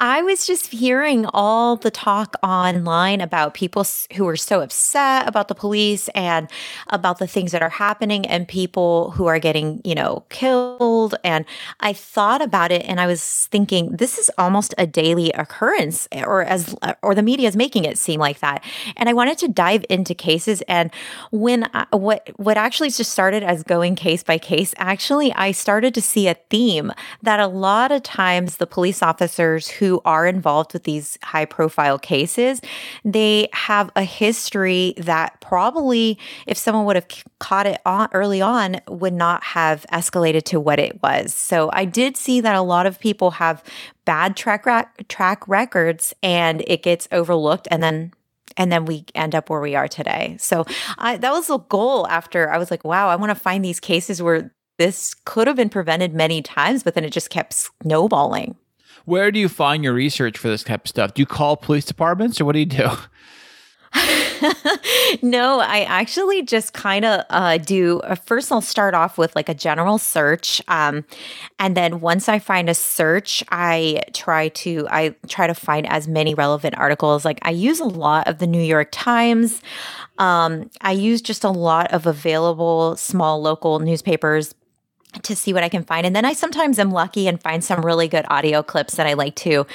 [0.00, 5.48] I was just hearing all the talk online about people who are so upset about
[5.48, 6.50] the police and
[6.88, 11.14] about the things that are happening and people who are getting, you know, killed.
[11.22, 11.44] And
[11.80, 16.24] I thought about it and I was thinking, this is almost a daily occurrence, eh,
[16.24, 18.64] or as, eh, or the media is making it seem like that.
[18.96, 20.62] And I wanted to dive into cases.
[20.62, 20.90] And
[21.30, 25.94] when I, what, what actually just started as going case by case, actually, I started
[25.94, 29.19] to see a theme that a lot of times the police officers
[29.68, 32.60] who are involved with these high profile cases,
[33.04, 37.06] they have a history that probably, if someone would have
[37.38, 41.34] caught it on early on, would not have escalated to what it was.
[41.34, 43.62] So I did see that a lot of people have
[44.04, 48.12] bad track rac- track records and it gets overlooked and then
[48.56, 50.36] and then we end up where we are today.
[50.38, 50.66] So
[50.98, 53.80] I, that was the goal after I was like, wow, I want to find these
[53.80, 58.56] cases where this could have been prevented many times, but then it just kept snowballing.
[59.04, 61.14] Where do you find your research for this type of stuff?
[61.14, 62.90] Do you call police departments or what do you do?
[65.22, 67.98] no, I actually just kind of uh, do.
[68.00, 71.04] Uh, first, I'll start off with like a general search, um,
[71.58, 76.06] and then once I find a search, I try to I try to find as
[76.06, 77.24] many relevant articles.
[77.24, 79.60] Like I use a lot of the New York Times.
[80.18, 84.54] Um, I use just a lot of available small local newspapers
[85.22, 86.06] to see what I can find.
[86.06, 89.14] And then I sometimes am lucky and find some really good audio clips that I
[89.14, 89.66] like to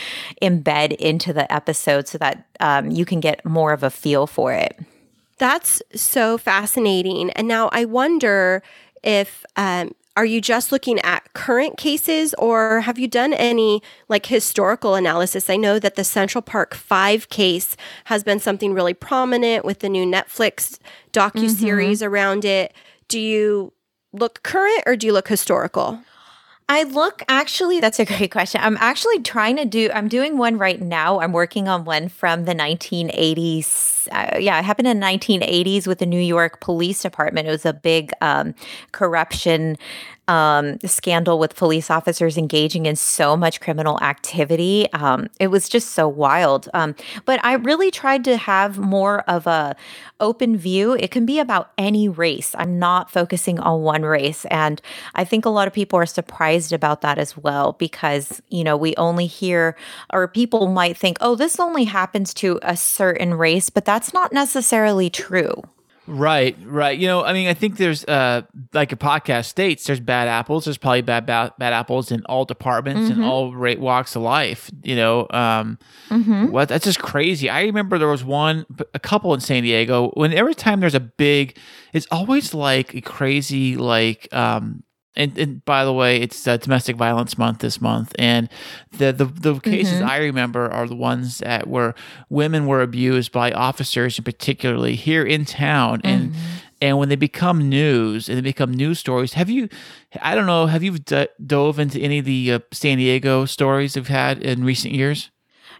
[0.41, 4.54] embed into the episode so that um, you can get more of a feel for
[4.54, 4.80] it.
[5.38, 7.32] That's so fascinating.
[7.32, 8.63] And now I wonder
[9.04, 14.26] if um, are you just looking at current cases or have you done any like
[14.28, 15.50] historical analysis?
[15.50, 19.89] I know that the Central Park 5 case has been something really prominent with the
[19.89, 20.80] new Netflix
[21.12, 22.74] docu series around it.
[23.10, 23.74] Do you
[24.15, 25.99] look current or do you look historical?
[26.67, 28.62] I look actually, that's a great question.
[28.63, 31.19] I'm actually trying to do, I'm doing one right now.
[31.19, 36.00] I'm working on one from the 1986 uh, yeah, it happened in the 1980s with
[36.00, 37.48] the New York Police Department.
[37.48, 38.56] It was a big um,
[38.91, 39.78] corruption
[40.28, 44.91] um, scandal with police officers engaging in so much criminal activity.
[44.94, 46.68] Um, it was just so wild.
[46.74, 49.76] Um, but I really tried to have more of a
[50.20, 50.94] open view.
[50.94, 52.56] It can be about any race.
[52.58, 54.82] I'm not focusing on one race, and
[55.13, 58.78] I think a lot of people are surprised about that as well because you know
[58.78, 59.76] we only hear
[60.12, 64.34] or people might think, oh, this only happens to a certain race, but that's not
[64.34, 65.54] necessarily true.
[66.08, 66.96] Right, right.
[67.00, 68.42] You know, I mean, I think there's uh
[68.74, 70.66] like a podcast states, there's bad apples.
[70.66, 73.22] There's probably bad bad, bad apples in all departments Mm-hmm.
[73.22, 74.70] and all rate walks of life.
[74.84, 75.80] You know, um,
[76.12, 76.52] Mm-hmm.
[76.52, 77.50] what that's just crazy.
[77.50, 80.12] I remember there was one, a couple in San Diego.
[80.14, 81.58] When every time there's a big,
[81.94, 84.84] it's always like a crazy like um.
[85.17, 88.49] And, and by the way, it's uh, domestic violence month this month, and
[88.97, 91.95] the the, the cases I remember are the ones that where
[92.30, 96.34] women were abused by officers, and particularly here in town, and
[96.82, 99.34] and when they become news and they become news stories.
[99.34, 99.69] Have you?
[100.21, 100.65] I don't know.
[100.67, 104.63] Have you d- dove into any of the uh, San Diego stories we've had in
[104.65, 105.32] recent years?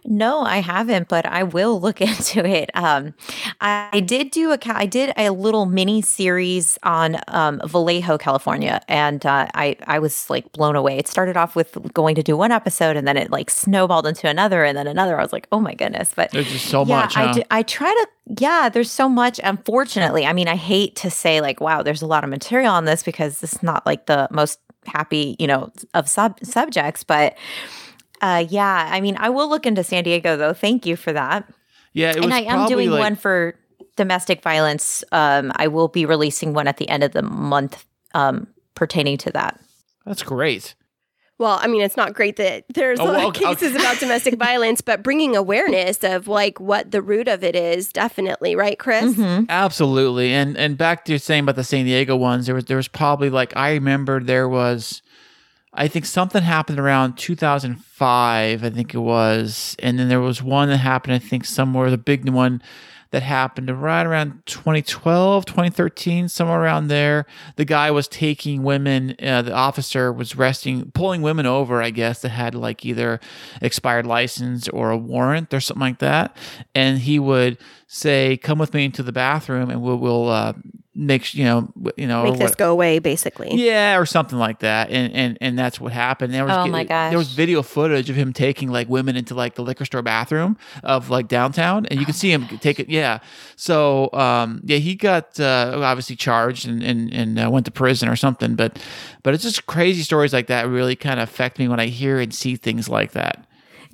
[0.06, 2.70] No, I haven't, but I will look into it.
[2.74, 3.14] Um,
[3.60, 9.24] I did do a, I did a little mini series on um, Vallejo, California, and
[9.26, 10.98] uh, I I was like blown away.
[10.98, 14.28] It started off with going to do one episode, and then it like snowballed into
[14.28, 15.18] another, and then another.
[15.18, 16.12] I was like, oh my goodness!
[16.14, 17.16] But There's just so yeah, much.
[17.16, 18.08] I do, I try to.
[18.40, 19.40] Yeah, there's so much.
[19.42, 22.84] Unfortunately, I mean, I hate to say like, wow, there's a lot of material on
[22.84, 27.36] this because it's not like the most happy, you know, of sub subjects, but.
[28.20, 30.52] Uh, yeah, I mean, I will look into San Diego though.
[30.54, 31.48] Thank you for that.
[31.92, 33.54] yeah, it was and I am doing like, one for
[33.96, 35.04] domestic violence.
[35.12, 39.30] Um, I will be releasing one at the end of the month um, pertaining to
[39.32, 39.58] that.
[40.04, 40.74] That's great.
[41.38, 43.84] Well, I mean, it's not great that there's Oh, a lot well, of cases okay.
[43.84, 48.56] about domestic violence, but bringing awareness of like what the root of it is, definitely,
[48.56, 49.14] right, Kris?
[49.14, 49.44] Mm-hmm.
[49.50, 50.32] Absolutely.
[50.32, 53.28] And and back to saying about the San Diego ones, there was there was probably
[53.28, 55.02] like I remember there was
[55.76, 59.76] I think something happened around 2005, I think it was.
[59.78, 62.62] And then there was one that happened I think somewhere the big one
[63.10, 67.24] that happened right around 2012, 2013, somewhere around there.
[67.54, 72.22] The guy was taking women, uh, the officer was resting, pulling women over, I guess,
[72.22, 73.20] that had like either
[73.62, 76.36] expired license or a warrant or something like that.
[76.74, 80.52] And he would say, "Come with me into the bathroom, and we'll, we'll uh,
[80.98, 83.54] make you know, you know, Make this what- go away, basically.
[83.54, 86.32] yeah, or something like that, and and and that's what happened.
[86.34, 87.10] There was Oh my gosh.
[87.10, 90.56] there was video footage of him taking like women into like the liquor store bathroom
[90.82, 92.88] of like downtown, and you can see him take it.
[92.88, 93.18] Yeah,
[93.56, 98.08] so um, yeah, he got uh, obviously charged and and and uh, went to prison
[98.08, 98.54] or something.
[98.56, 98.82] But
[99.22, 102.18] but it's just crazy stories like that really kind of affect me when I hear
[102.18, 103.45] and see things like that.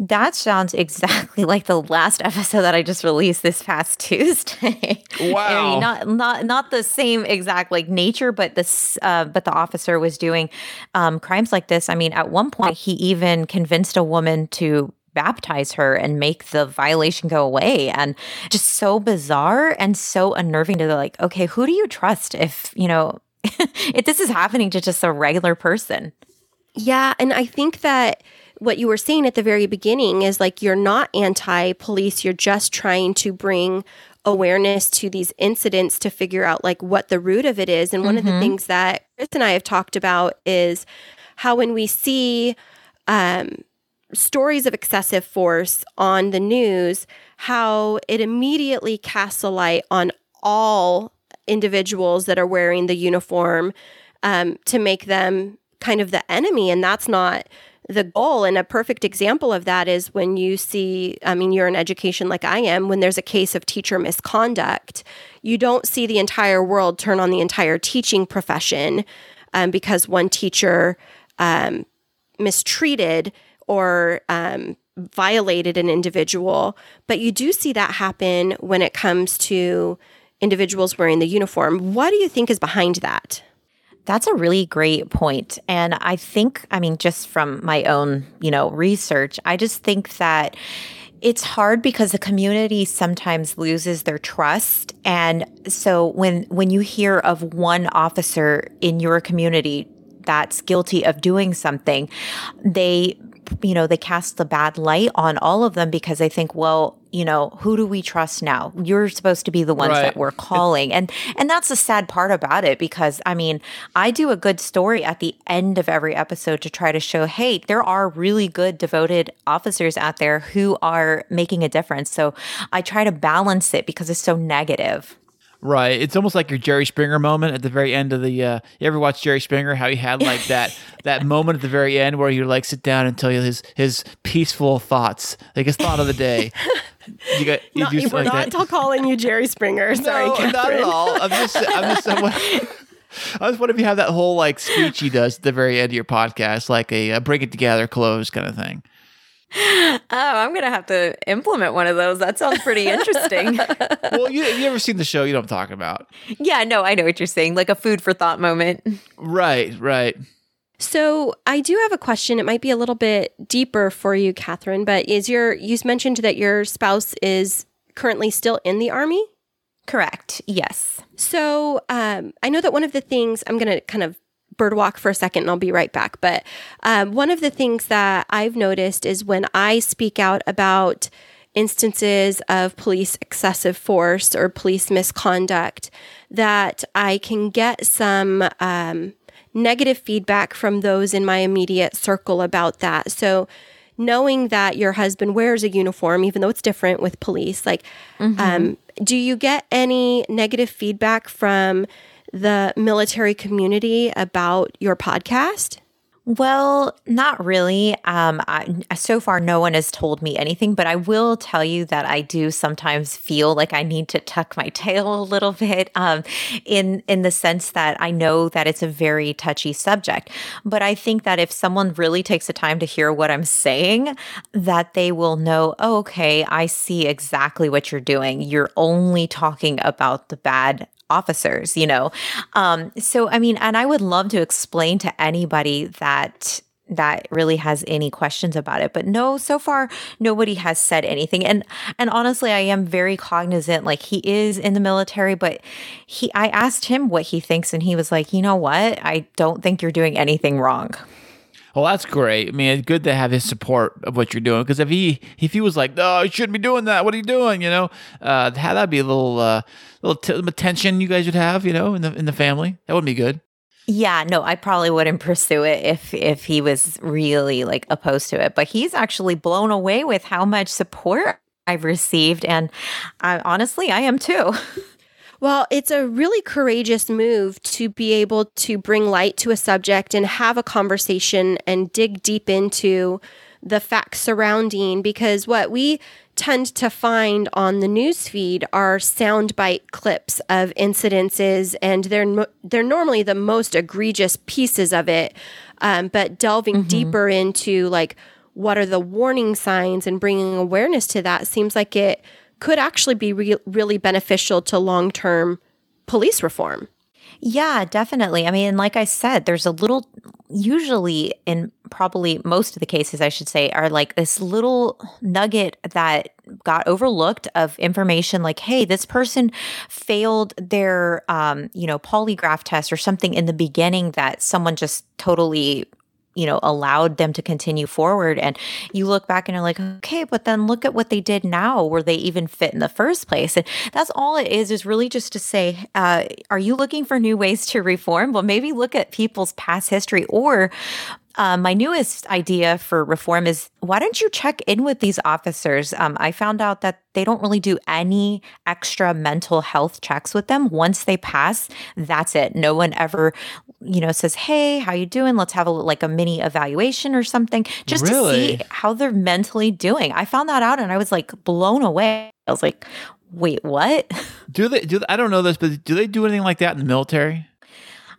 [0.09, 5.05] That sounds exactly like the last episode that I just released this past Tuesday.
[5.21, 5.63] I Wow.
[5.63, 10.01] mean, not not not the same exact like nature, but this uh, but the officer
[10.01, 10.51] was doing
[10.95, 11.89] um, crimes like this.
[11.89, 16.47] I mean, at one point he even convinced a woman to baptize her and make
[16.47, 18.17] the violation go away and
[18.51, 22.73] just so bizarre and so unnerving to the like okay who do you trust if
[22.75, 26.11] you know if this is happening to just a regular person
[26.75, 28.23] Yeah, and I think that
[28.63, 32.33] what you were saying at the very beginning is like you're not anti police, you're
[32.33, 33.85] just trying to bring
[34.25, 37.93] awareness to these incidents to figure out like what the root of it is.
[37.93, 40.87] And one of the things that Kris and I have talked about is
[41.37, 42.55] how when we see
[43.09, 43.51] um,
[44.15, 51.13] stories of excessive force on the news, how it immediately casts a light on all
[51.49, 53.73] individuals that are wearing the uniform
[54.23, 56.71] um, to make them kind of the enemy.
[56.71, 57.49] And that's not
[57.89, 58.45] the goal.
[58.45, 62.29] And a perfect example of that is when you see, I mean, you're in education
[62.29, 65.05] like I am, when there's a case of teacher misconduct,
[65.43, 69.05] you don't see the entire world turn on the entire teaching profession
[69.53, 70.97] um, because one teacher
[71.39, 71.85] um,
[72.39, 73.33] mistreated
[73.67, 76.77] or um, violated an individual.
[77.07, 79.99] But you do see that happen when it comes to
[80.41, 81.95] individuals wearing the uniform.
[81.95, 83.43] What do you think is behind that?
[84.05, 85.59] That's a really great point.
[85.69, 90.17] And I think, I mean, just from my own, you know, research, I just think
[90.17, 90.57] that
[91.21, 94.93] it's hard because the community sometimes loses their trust.
[95.05, 99.89] And so when when you hear of one officer in your community
[100.27, 102.09] that's guilty of doing something,
[102.65, 103.17] they
[103.63, 106.97] you know, they cast the bad light on all of them because they think, well,
[107.11, 108.73] you know, who do we trust now?
[108.83, 110.03] You're supposed to be the ones Right.
[110.03, 110.93] that we're calling.
[110.93, 113.61] And and that's the sad part about it because I mean,
[113.95, 117.27] I do a good story at the end of every episode to try to show,
[117.27, 122.11] hey, there are really good devoted officers out there who are making a difference.
[122.11, 122.33] So
[122.73, 125.17] I try to balance it because it's so negative.
[125.65, 126.01] Right.
[126.01, 128.45] It's almost like your Jerry Springer moment at the very end of the.
[128.45, 129.77] Uh, you ever watch Jerry Springer?
[129.77, 132.83] How he had like that that moment at the very end where you like sit
[132.83, 136.51] down and tell you his his peaceful thoughts, like his thought of the day.
[137.37, 138.69] You got you Not, do we're like not that.
[138.69, 139.93] calling you Jerry Springer.
[139.97, 140.53] Sorry, no, Catherine.
[140.53, 141.21] not at all.
[141.21, 142.33] I'm just I'm just someone.
[142.33, 145.81] I just wonder if you have that whole like speech he does at the very
[145.81, 148.85] end of your podcast, like a uh, bring it together, close kind of thing.
[149.55, 152.19] Oh, I'm gonna have to implement one of those.
[152.19, 153.59] That sounds pretty interesting.
[154.13, 155.25] Well, you you ever seen the show?
[155.25, 156.07] You know what I'm talking about,
[156.39, 157.55] yeah, no, I know what you're saying.
[157.55, 158.83] Like a food for thought moment.
[159.17, 159.79] right?
[159.81, 160.17] Right.
[160.79, 162.39] So I do have a question.
[162.39, 164.85] It might be a little bit deeper for you, Catherine.
[164.85, 169.25] But is your you mentioned that your spouse is currently still in the army?
[169.87, 170.43] Correct.
[170.47, 171.01] Yes.
[171.17, 174.17] So um, I know that one of the things I'm going to kind of
[174.57, 176.21] birdwalk for a second and I'll be right back.
[176.21, 176.45] But
[176.83, 181.09] um, one of the things that I've noticed is when I speak out about
[181.55, 185.91] instances of police excessive force or police misconduct,
[186.31, 189.13] that I can get some um,
[189.55, 193.11] negative feedback from those in my immediate circle about that.
[193.11, 193.49] So
[193.99, 197.83] knowing that your husband wears a uniform, even though it's different with police, like,
[198.39, 201.87] um, do you get any negative feedback from
[202.33, 205.79] the military community about your podcast?
[206.25, 207.97] Well, not really.
[208.05, 211.85] Um, I, so far, no one has told me anything, but I will tell you
[211.87, 215.91] that I do sometimes feel like I need to tuck my tail a little bit,
[215.97, 216.23] um,
[216.65, 220.31] in in the sense that I know that it's a very touchy subject.
[220.65, 224.17] But I think that if someone really takes the time to hear what I'm saying,
[224.53, 228.43] that they will know, oh, okay, I see exactly what you're doing.
[228.43, 232.11] You're only talking about the bad officers, you know.
[232.55, 237.57] Um, so I mean, and I would love to explain to anybody that that really
[237.57, 239.89] has any questions about it but no so far
[240.21, 241.47] nobody has said anything.
[241.47, 241.65] And
[241.99, 245.61] and honestly i am very cognizant like he is in the military but
[246.07, 248.99] he i asked him what he thinks and he was like you know what?
[249.03, 250.91] I don't think you're doing anything wrong
[251.75, 252.49] Well, that's great.
[252.49, 255.21] I mean, it's good to have his support of what you're doing because if he
[255.39, 257.05] if he was like, "No, you shouldn't be doing that.
[257.05, 259.63] What are you doing?" You know, uh, that- that'd be a little uh,
[260.03, 262.77] little t- tension you guys would have, you know, in the in the family.
[262.87, 263.41] That wouldn't be good.
[263.87, 268.41] Yeah, no, I probably wouldn't pursue it if if he was really like opposed to
[268.45, 268.55] it.
[268.55, 272.71] But he's actually blown away with how much support I've received, and
[273.21, 274.53] I, honestly, I am too.
[275.43, 280.15] Well, it's a really courageous move to be able to bring light to a subject
[280.15, 283.21] and have a conversation and dig deep into
[283.61, 285.99] the facts surrounding because what we
[286.37, 292.85] tend to find on the news feed are soundbite clips of incidences and they're they're
[292.85, 295.35] normally the most egregious pieces of it
[295.81, 298.15] um, but delving deeper into like
[298.55, 302.25] what are the warning signs and bringing awareness to that seems like it
[302.63, 305.59] could actually be re- really beneficial to long-term
[306.07, 306.87] police reform.
[307.41, 308.47] Yeah, definitely.
[308.47, 310.09] I mean, like I said, there's a little,
[310.49, 315.77] usually in probably most of the cases, I should say, are like this little nugget
[315.91, 316.29] that
[316.63, 319.51] got overlooked of information like, hey, this person
[319.89, 325.05] failed their, um, you know, polygraph test or something in the beginning that someone just
[325.19, 325.87] totally
[326.35, 328.59] you know allowed them to continue forward and
[328.93, 331.85] you look back and you're like okay but then look at what they did now.
[331.85, 333.57] Were they even fit in the first place?
[333.57, 337.19] And that's all it is is really just to say uh, are you looking for
[337.19, 338.33] new ways to reform?
[338.33, 340.71] Well maybe look at people's past history or
[341.37, 345.93] uh, my newest idea for reform is why don't you check in with these officers?
[345.95, 350.47] Um, I found out that they don't really do any extra mental health checks with
[350.49, 350.69] them.
[350.69, 352.55] Once they pass, that's it.
[352.55, 353.33] No one ever,
[353.81, 355.37] you know, says, "Hey, how you doing?
[355.37, 358.57] Let's have a like a mini evaluation or something, just Really?
[358.57, 361.83] to see how they're mentally doing." I found that out, and I was like blown
[361.83, 362.31] away.
[362.47, 362.87] I was like,
[363.31, 364.11] "Wait, what?"
[364.51, 364.81] Do they?
[364.81, 367.47] Do I don't know this, but do they do anything like that in the military?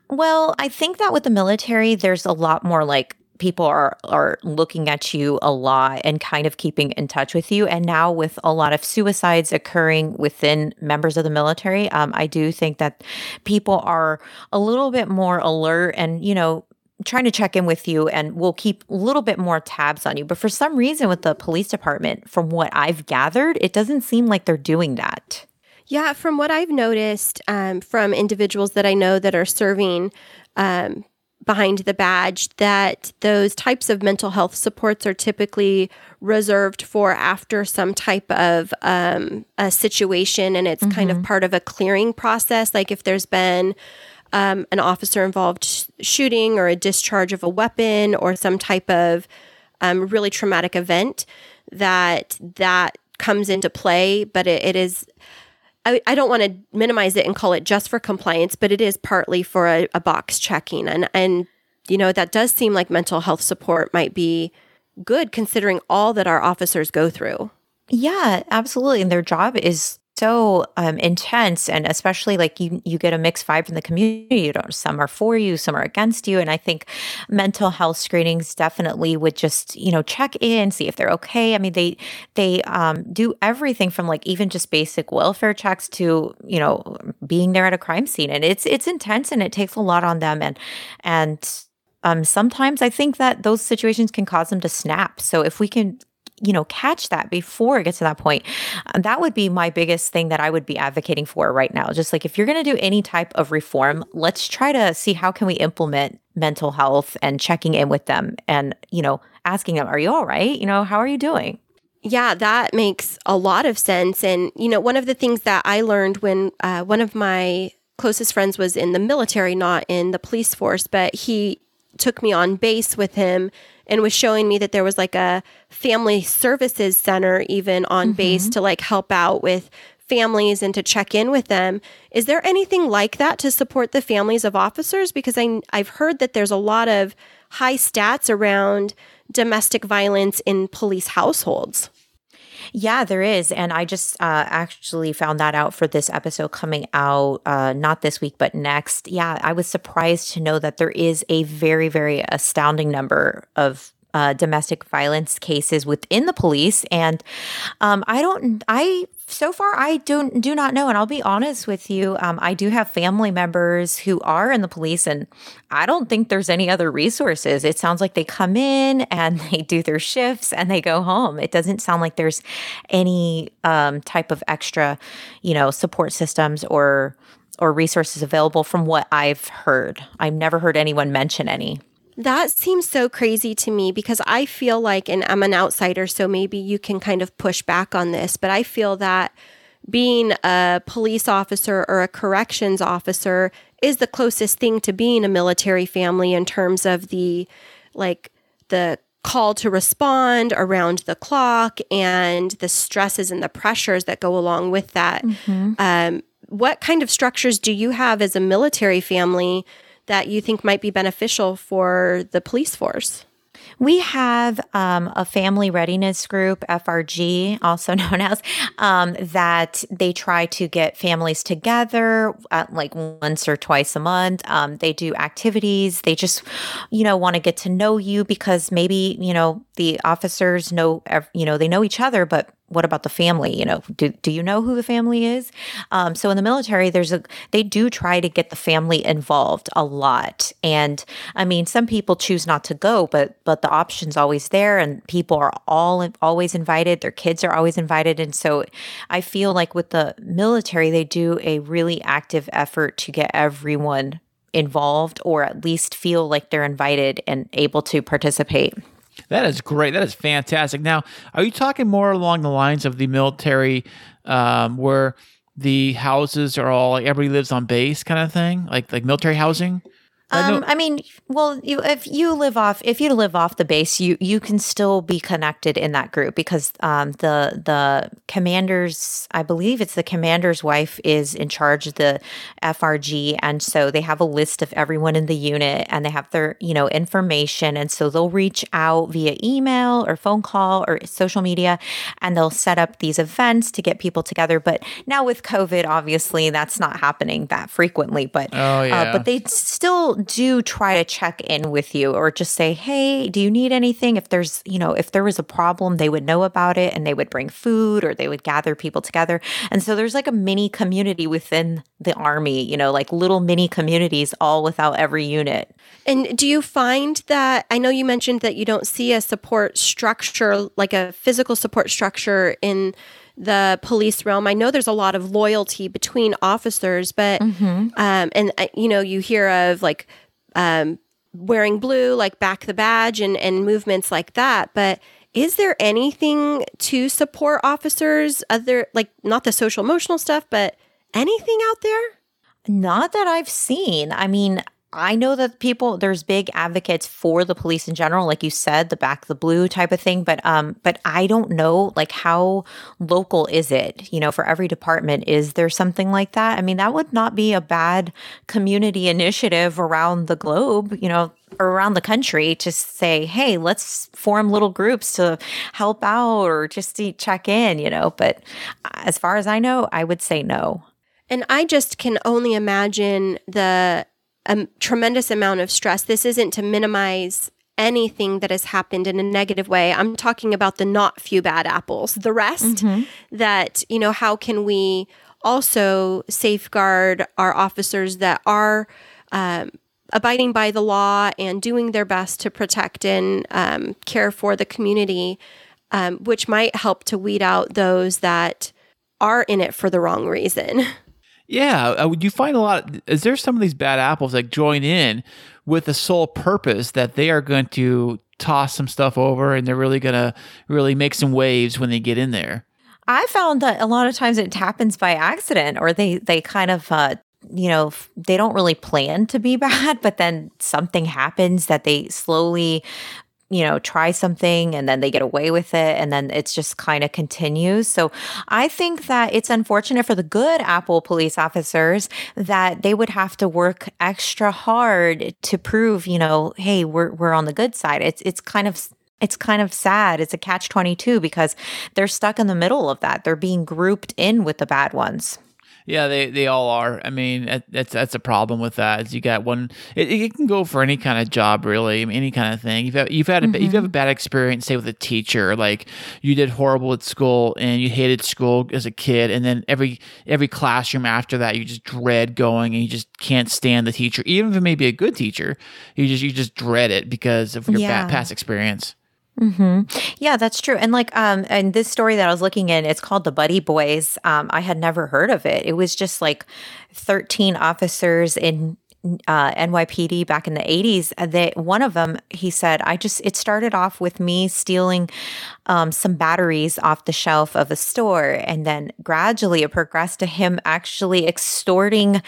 [0.10, 4.38] Well, I think that with the military, there's a lot more like people are are
[4.44, 7.68] looking at you a lot and kind of keeping in touch with you.
[7.68, 12.28] And now with a lot of suicides occurring within members of the military, um, I
[12.28, 13.04] do think that
[13.44, 14.20] people are
[14.52, 16.66] a little bit more alert and you know
[17.06, 20.16] trying to check in with you and we'll keep a little bit more tabs on
[20.16, 20.26] you.
[20.26, 24.28] But for some reason, with the police department, from what I've gathered, it doesn't seem
[24.28, 25.46] like they're doing that.
[25.88, 30.12] Yeah, from what I've noticed um, from individuals that I know that are serving
[30.56, 31.06] um,
[31.46, 35.90] behind the badge that those types of mental health supports are typically
[36.22, 41.54] reserved for after some type of um, a situation and it's kind of part of
[41.54, 42.74] a clearing process.
[42.74, 43.76] Like if there's been
[44.32, 48.90] um, an officer involved sh- shooting or a discharge of a weapon or some type
[48.90, 49.28] of
[49.82, 51.26] um, really traumatic event
[51.72, 55.06] that that comes into play but it, it is
[55.86, 58.82] I, I don't want to minimize it and call it just for compliance, but it
[58.82, 60.88] is partly for a, a box checking.
[60.88, 61.48] And, and,
[61.88, 64.52] you know, that does seem like mental health support might be
[65.04, 67.52] good considering all that our officers go through.
[67.90, 69.02] Yeah, absolutely.
[69.02, 73.46] And their job is so um, intense, and especially like you, you get a mixed
[73.46, 74.40] vibe from the community.
[74.44, 76.86] You know, some are for you, some are against you, and I think
[77.28, 81.56] mental health screenings definitely would just you know check in, see if they're okay.
[81.56, 81.98] I mean, they
[82.36, 86.96] they um, do everything from like even just basic welfare checks to you know
[87.28, 90.06] being there at a crime scene, and it's it's intense and it takes a lot
[90.06, 90.58] on them, and
[91.02, 91.66] and
[92.04, 95.20] um, sometimes I think that those situations can cause them to snap.
[95.20, 96.00] So if we can
[96.44, 98.44] you know catch that before it gets to that point
[98.88, 101.90] uh, that would be my biggest thing that i would be advocating for right now.
[101.92, 105.14] Just like if you're going to do any type of reform let's try to see
[105.14, 109.76] how can we implement mental health and checking in with them and you know asking
[109.76, 110.60] them are you all right?
[110.60, 111.60] You know how are you doing?
[112.04, 114.26] Yeah, that makes a lot of sense.
[114.26, 117.72] And, you know, one of the things that I learned when uh, one of my
[117.98, 121.62] closest friends was in the military, not in the police force, but he
[121.98, 123.52] took me on base with him
[123.88, 128.16] and was showing me that there was like a family services center even on mm-hmm.
[128.16, 129.70] base to like help out with
[130.08, 131.82] families and to check in with them.
[132.12, 135.12] Is there anything like that to support the families of officers?
[135.12, 137.16] Because I, I've heard that there's a lot of
[137.52, 138.94] high stats around
[139.32, 141.90] domestic violence in police households.
[142.72, 143.52] Yeah, there is.
[143.52, 148.02] And I just uh, actually found that out for this episode coming out, uh, not
[148.02, 149.08] this week, but next.
[149.08, 153.92] Yeah, I was surprised to know that there is a very, very astounding number of.
[154.16, 157.24] Uh, domestic violence cases within the police, and
[157.82, 158.64] um, I don't.
[158.68, 162.18] I so far I don't do not know, and I'll be honest with you.
[162.20, 165.28] Um, I do have family members who are in the police, and
[165.72, 167.64] I don't think there's any other resources.
[167.64, 171.40] It sounds like they come in and they do their shifts and they go home.
[171.40, 172.42] It doesn't sound like there's
[172.90, 174.98] any um, type of extra,
[175.42, 177.16] you know, support systems or
[177.60, 180.04] or resources available from what I've heard.
[180.20, 181.80] I've never heard anyone mention any.
[182.18, 186.28] That seems so crazy to me because I feel like, and I'm an outsider, so
[186.28, 189.34] maybe you can kind of push back on this, but I feel that
[189.90, 193.52] being a police officer or a corrections officer
[193.82, 197.48] is the closest thing to being a military family in terms of the
[197.94, 198.32] like
[198.70, 204.38] the call to respond around the clock and the stresses and the pressures that go
[204.38, 205.24] along with that.
[205.80, 209.66] Um, what kind of structures do you have as a military family
[210.08, 213.26] that you think might be beneficial for the police force?
[213.80, 218.42] We have um, a family readiness group, FRG, also known as,
[218.78, 222.36] um, that they try to get families together
[222.72, 224.42] like once or twice a month.
[224.46, 226.02] Um, they do activities.
[226.02, 226.44] They just,
[226.92, 231.04] you know, want to get to know you because maybe, you know, the officers know,
[231.34, 233.58] you know, they know each other, but what about the family?
[233.58, 235.52] You know, do, do you know who the family is?
[235.92, 239.70] Um, so in the military, there's a they do try to get the family involved
[239.76, 241.04] a lot, and
[241.36, 245.06] I mean, some people choose not to go, but but the option's always there, and
[245.08, 247.02] people are all always invited.
[247.02, 248.66] Their kids are always invited, and so
[249.10, 254.20] I feel like with the military, they do a really active effort to get everyone
[254.54, 258.76] involved, or at least feel like they're invited and able to participate.
[259.30, 259.92] That is great.
[259.92, 260.82] That is fantastic.
[260.82, 261.04] Now,
[261.34, 263.84] are you talking more along the lines of the military,
[264.26, 265.16] um, where
[265.56, 269.36] the houses are all like everybody lives on base kind of thing, like like military
[269.36, 269.82] housing?
[270.34, 273.66] I Um, I mean, well, you, if you live off, if you live off the
[273.66, 279.28] base, you you can still be connected in that group because um, the the commanders,
[279.32, 282.20] I believe it's the commander's wife is in charge of the
[282.64, 286.30] FRG, and so they have a list of everyone in the unit, and they have
[286.32, 291.00] their you know information, and so they'll reach out via email or phone call or
[291.06, 291.78] social media,
[292.22, 294.60] and they'll set up these events to get people together.
[294.60, 298.26] But now with COVID, obviously, that's not happening that frequently.
[298.26, 299.02] But Oh, yeah.
[299.02, 303.30] uh, but they still do try to check in with you or just say, hey,
[303.30, 304.18] do you need anything?
[304.18, 307.06] If there's, you know, if there was a problem, they would know about it and
[307.06, 309.42] they would bring food or they would gather people together.
[309.72, 313.68] And so there's like a mini community within the army, you know, like little mini
[313.68, 315.76] communities all without every unit.
[316.06, 319.78] And do you find that I know you mentioned that you don't see a support
[319.78, 322.94] structure, like a physical support structure in
[323.38, 324.48] the police realm?
[324.48, 327.42] I know there's a lot of loyalty between officers, but
[327.98, 330.08] um, and uh, you know you hear of like
[330.56, 331.00] um,
[331.34, 334.70] wearing blue, like back the badge and, and movements like that.
[334.74, 335.00] But
[335.34, 340.76] is there anything to support officers other like not the social emotional stuff, but
[341.14, 342.02] anything out there?
[342.68, 344.12] Not that I've seen.
[344.12, 344.64] I mean,
[344.94, 348.90] I know that people there's big advocates for the police in general, like you said,
[348.90, 350.24] the back the blue type of thing.
[350.24, 352.64] But um, but I don't know like how
[353.00, 354.14] local is it?
[354.14, 356.60] You know, for every department, is there something like that?
[356.60, 358.14] I mean, that would not be a bad
[358.48, 360.98] community initiative around the globe.
[361.02, 365.40] You know, around the country to say, hey, let's form little groups to
[365.74, 367.80] help out or just to check in.
[367.80, 368.44] You know, but
[368.94, 370.84] as far as I know, I would say no.
[371.30, 374.06] And I just can only imagine the
[374.46, 376.04] a tremendous amount of stress.
[376.04, 379.94] This isn't to minimize anything that has happened in a negative way.
[379.94, 382.16] I'm talking about the not few bad apples.
[382.16, 383.04] The rest mm-hmm.
[383.36, 385.08] that, you know, how can we
[385.42, 388.88] also safeguard our officers that are
[389.32, 389.72] um,
[390.14, 394.66] abiding by the law and doing their best to protect and um, care for the
[394.66, 395.40] community,
[395.92, 398.72] um, which might help to weed out those that
[399.20, 400.86] are in it for the wrong reason.
[401.48, 402.90] Yeah, uh, you find a lot.
[403.06, 405.24] Is there some of these bad apples that join in
[405.66, 409.76] with the sole purpose that they are going to toss some stuff over and they're
[409.76, 410.34] really going to
[410.68, 412.66] really make some waves when they get in there?
[413.08, 416.72] I found that a lot of times it happens by accident, or they they kind
[416.72, 417.16] of uh,
[417.52, 422.08] you know, they don't really plan to be bad, but then something happens that they
[422.08, 422.84] slowly
[423.54, 426.78] you know, try something and then they get away with it and then it's just
[426.78, 427.88] kind of continues.
[427.88, 428.12] So
[428.48, 433.38] I think that it's unfortunate for the good Apple police officers that they would have
[433.38, 438.02] to work extra hard to prove, you know, hey, we're we're on the good side.
[438.02, 438.90] It's it's kind of
[439.22, 440.20] it's kind of sad.
[440.20, 441.56] It's a catch 22 because
[441.94, 443.24] they're stuck in the middle of that.
[443.24, 445.38] They're being grouped in with the bad ones.
[445.86, 447.02] Yeah, they, they all are.
[447.04, 449.08] I mean, that's that's a problem with that.
[449.08, 449.70] Is you got one.
[449.96, 452.86] It, it can go for any kind of job, really, any kind of thing.
[452.86, 453.62] You've had, you've had a, mm-hmm.
[453.62, 455.88] you've had a bad experience, say with a teacher, like
[456.22, 460.00] you did horrible at school and you hated school as a kid, and then every
[460.26, 464.24] every classroom after that, you just dread going and you just can't stand the teacher,
[464.26, 465.58] even if it may be a good teacher.
[465.96, 468.08] You just you just dread it because of your yeah.
[468.08, 468.96] past experience.
[469.40, 469.82] Hmm.
[470.20, 470.78] Yeah, that's true.
[470.78, 473.60] And like, um, and this story that I was looking in, it's called the Buddy
[473.60, 474.18] Boys.
[474.24, 475.66] Um, I had never heard of it.
[475.66, 476.46] It was just like
[476.94, 478.78] thirteen officers in
[479.28, 481.14] uh, NYPD back in the 80s.
[481.18, 485.10] Uh, that one of them, he said, I just, it started off with me stealing
[485.66, 488.42] um, some batteries off the shelf of a store.
[488.46, 492.22] And then gradually it progressed to him actually extorting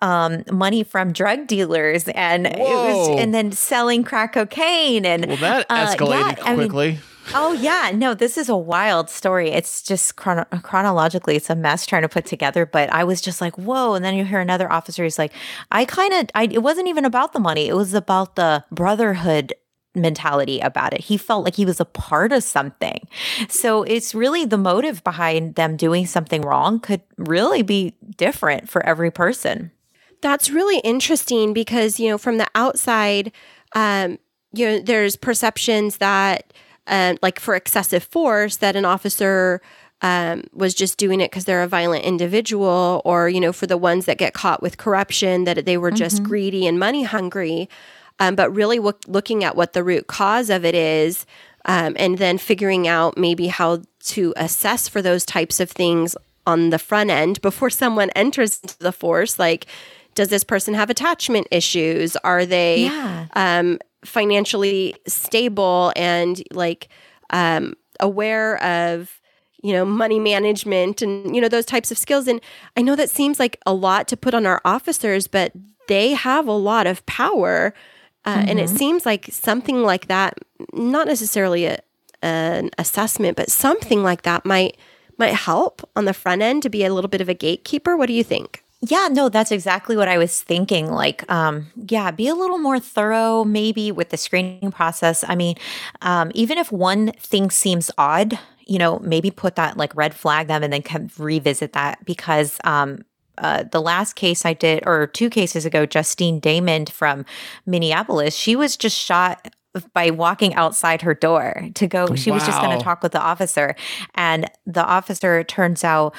[0.00, 2.52] um, money from drug dealers and Whoa.
[2.52, 5.04] it was, and then selling crack cocaine.
[5.04, 6.88] And well, that escalated uh, yeah, quickly.
[6.88, 7.00] I mean,
[7.32, 9.50] Oh yeah, no, this is a wild story.
[9.50, 12.66] It's just chrono- chronologically, it's a mess trying to put together.
[12.66, 13.94] But I was just like, whoa!
[13.94, 15.04] And then you hear another officer.
[15.04, 15.32] He's like,
[15.70, 16.44] I kind of, I.
[16.44, 17.68] It wasn't even about the money.
[17.68, 19.54] It was about the brotherhood
[19.94, 21.00] mentality about it.
[21.00, 23.06] He felt like he was a part of something.
[23.48, 28.84] So it's really the motive behind them doing something wrong could really be different for
[28.84, 29.70] every person.
[30.20, 33.30] That's really interesting because, you know, from the outside,
[33.74, 34.18] um,
[34.52, 36.52] you know, there's perceptions that
[36.86, 39.60] um, like for excessive force that an officer
[40.02, 43.78] um, was just doing it because they're a violent individual, or you know, for the
[43.78, 46.26] ones that get caught with corruption, that they were just mm-hmm.
[46.26, 47.68] greedy and money hungry.
[48.20, 51.26] Um, but really, w- looking at what the root cause of it is,
[51.64, 56.16] um, and then figuring out maybe how to assess for those types of things
[56.46, 59.66] on the front end before someone enters into the force, like
[60.14, 62.16] does this person have attachment issues?
[62.16, 63.26] Are they yeah.
[63.34, 66.88] um, financially stable and like
[67.30, 69.20] um, aware of
[69.62, 72.40] you know money management and you know those types of skills and
[72.76, 75.52] i know that seems like a lot to put on our officers but
[75.88, 77.72] they have a lot of power
[78.26, 78.48] uh, mm-hmm.
[78.50, 78.76] and it mm-hmm.
[78.76, 80.38] seems like something like that
[80.72, 81.78] not necessarily a,
[82.20, 84.76] an assessment but something like that might
[85.16, 88.06] might help on the front end to be a little bit of a gatekeeper what
[88.06, 90.90] do you think yeah, no, that's exactly what I was thinking.
[90.90, 95.24] Like, um, yeah, be a little more thorough maybe with the screening process.
[95.26, 95.56] I mean,
[96.02, 100.48] um, even if one thing seems odd, you know, maybe put that like red flag
[100.48, 103.04] them and then kind of revisit that because um,
[103.38, 107.24] uh, the last case I did, or two cases ago, Justine Damond from
[107.66, 109.54] Minneapolis, she was just shot
[109.92, 112.14] by walking outside her door to go.
[112.14, 112.36] She wow.
[112.36, 113.74] was just going to talk with the officer.
[114.14, 116.14] And the officer, turns out,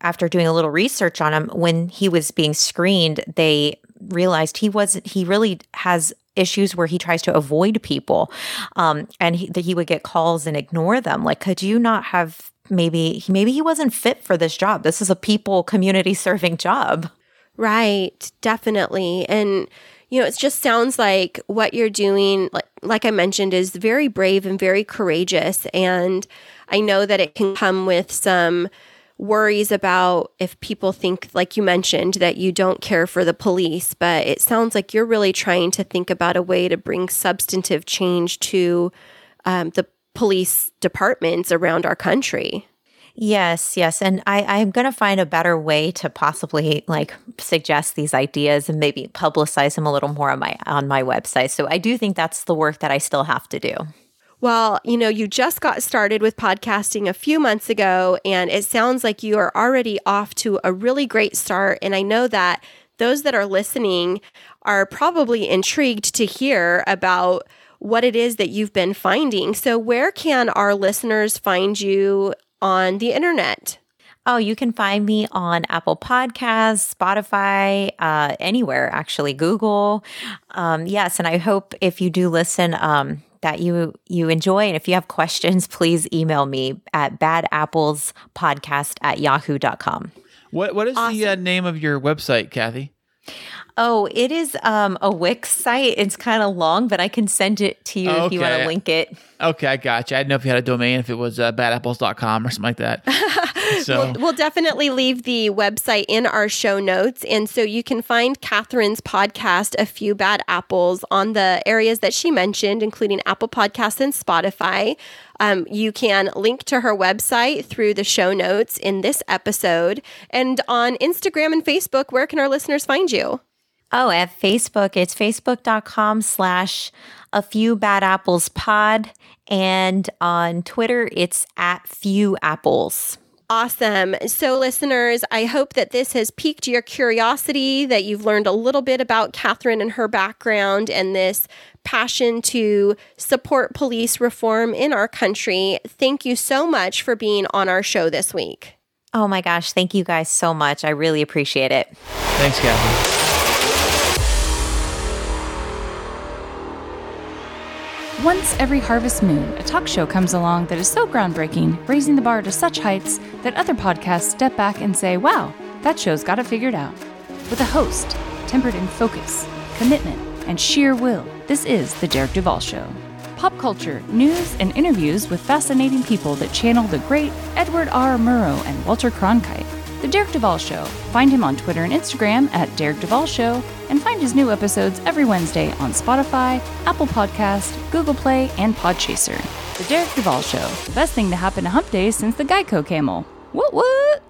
[0.00, 4.68] after doing a little research on him, when he was being screened, they realized he
[4.68, 8.30] wasn't, he really has issues where he tries to avoid people.
[8.76, 11.24] Um, and he, that he would get calls and ignore them.
[11.24, 14.84] Like, could you not have maybe, maybe he wasn't fit for this job?
[14.84, 17.10] This is a people community serving job.
[17.56, 18.30] Right.
[18.40, 19.28] Definitely.
[19.28, 19.68] And,
[20.10, 24.08] you know, it just sounds like what you're doing, like, like I mentioned, is very
[24.08, 25.66] brave and very courageous.
[25.74, 26.26] And
[26.68, 28.68] I know that it can come with some
[29.18, 33.92] worries about if people think, like you mentioned, that you don't care for the police.
[33.92, 37.84] But it sounds like you're really trying to think about a way to bring substantive
[37.84, 38.92] change to
[39.44, 42.66] um, the police departments around our country.
[43.20, 44.00] Yes, yes.
[44.00, 48.68] And I, I'm going to find a better way to possibly like suggest these ideas
[48.68, 51.50] and maybe publicize them a little more on my on my website.
[51.50, 53.74] So I do think that's the work that I still have to do.
[54.40, 58.64] Well, you know, you just got started with podcasting a few months ago, and it
[58.64, 61.80] sounds like you are already off to a really great start.
[61.82, 62.62] And I know that
[62.98, 64.20] those that are listening
[64.62, 67.48] are probably intrigued to hear about
[67.80, 69.54] what it is that you've been finding.
[69.54, 73.78] So, where can our listeners find you on the internet?
[74.26, 80.04] Oh, you can find me on Apple Podcasts, Spotify, uh, anywhere actually, Google.
[80.50, 84.64] Um, yes, and I hope if you do listen, um, that you you enjoy.
[84.66, 90.12] And if you have questions, please email me at badapplespodcast at yahoo.com.
[90.50, 91.16] What what is awesome.
[91.16, 92.92] the uh, name of your website, Kathy?
[93.80, 95.94] Oh, it is um, a Wix site.
[95.96, 98.26] It's kind of long, but I can send it to you okay.
[98.26, 99.16] if you want to link it.
[99.40, 100.16] Okay, I got you.
[100.16, 102.62] I didn't know if you had a domain, if it was uh, badapples.com or something
[102.62, 103.04] like that.
[103.82, 107.22] So we'll, we'll, definitely leave the website in our show notes.
[107.24, 112.14] And so you can find Catherine's podcast, A Few Bad Apples, on the areas that
[112.14, 114.96] she mentioned, including Apple Podcasts and Spotify.
[115.38, 120.00] Um, you can link to her website through the show notes in this episode.
[120.30, 123.40] And on Instagram and Facebook, where can our listeners find you?
[123.90, 126.92] Oh, at Facebook, it's facebook.com slash
[127.32, 129.10] a few bad apples pod.
[129.48, 133.18] And on Twitter, it's at few apples.
[133.50, 134.14] Awesome.
[134.26, 138.82] So, listeners, I hope that this has piqued your curiosity, that you've learned a little
[138.82, 141.48] bit about Catherine and her background and this
[141.82, 145.78] passion to support police reform in our country.
[145.86, 148.74] Thank you so much for being on our show this week.
[149.14, 149.72] Oh my gosh.
[149.72, 150.84] Thank you guys so much.
[150.84, 151.96] I really appreciate it.
[151.96, 153.27] Thanks, Catherine.
[158.24, 162.22] Once every harvest moon, a talk show comes along that is so groundbreaking, raising the
[162.22, 166.36] bar to such heights that other podcasts step back and say, wow, that show's got
[166.36, 166.92] it figured out.
[167.48, 168.16] With a host,
[168.48, 169.46] tempered in focus,
[169.76, 172.92] commitment, and sheer will, this is The Derek Duvall Show.
[173.36, 178.18] Pop culture, news, and interviews with fascinating people that channel the great Edward R.
[178.18, 179.77] Murrow and Walter Cronkite.
[180.00, 180.84] The Derek Duvall Show.
[181.12, 185.00] Find him on Twitter and Instagram at Derek Duvall Show, and find his new episodes
[185.04, 189.36] every Wednesday on Spotify, Apple Podcast, Google Play, and Podchaser.
[189.76, 190.68] The Derek Duvall Show.
[190.86, 193.22] The best thing to happen to Hump Day since the Geico Camel.
[193.52, 194.22] What what?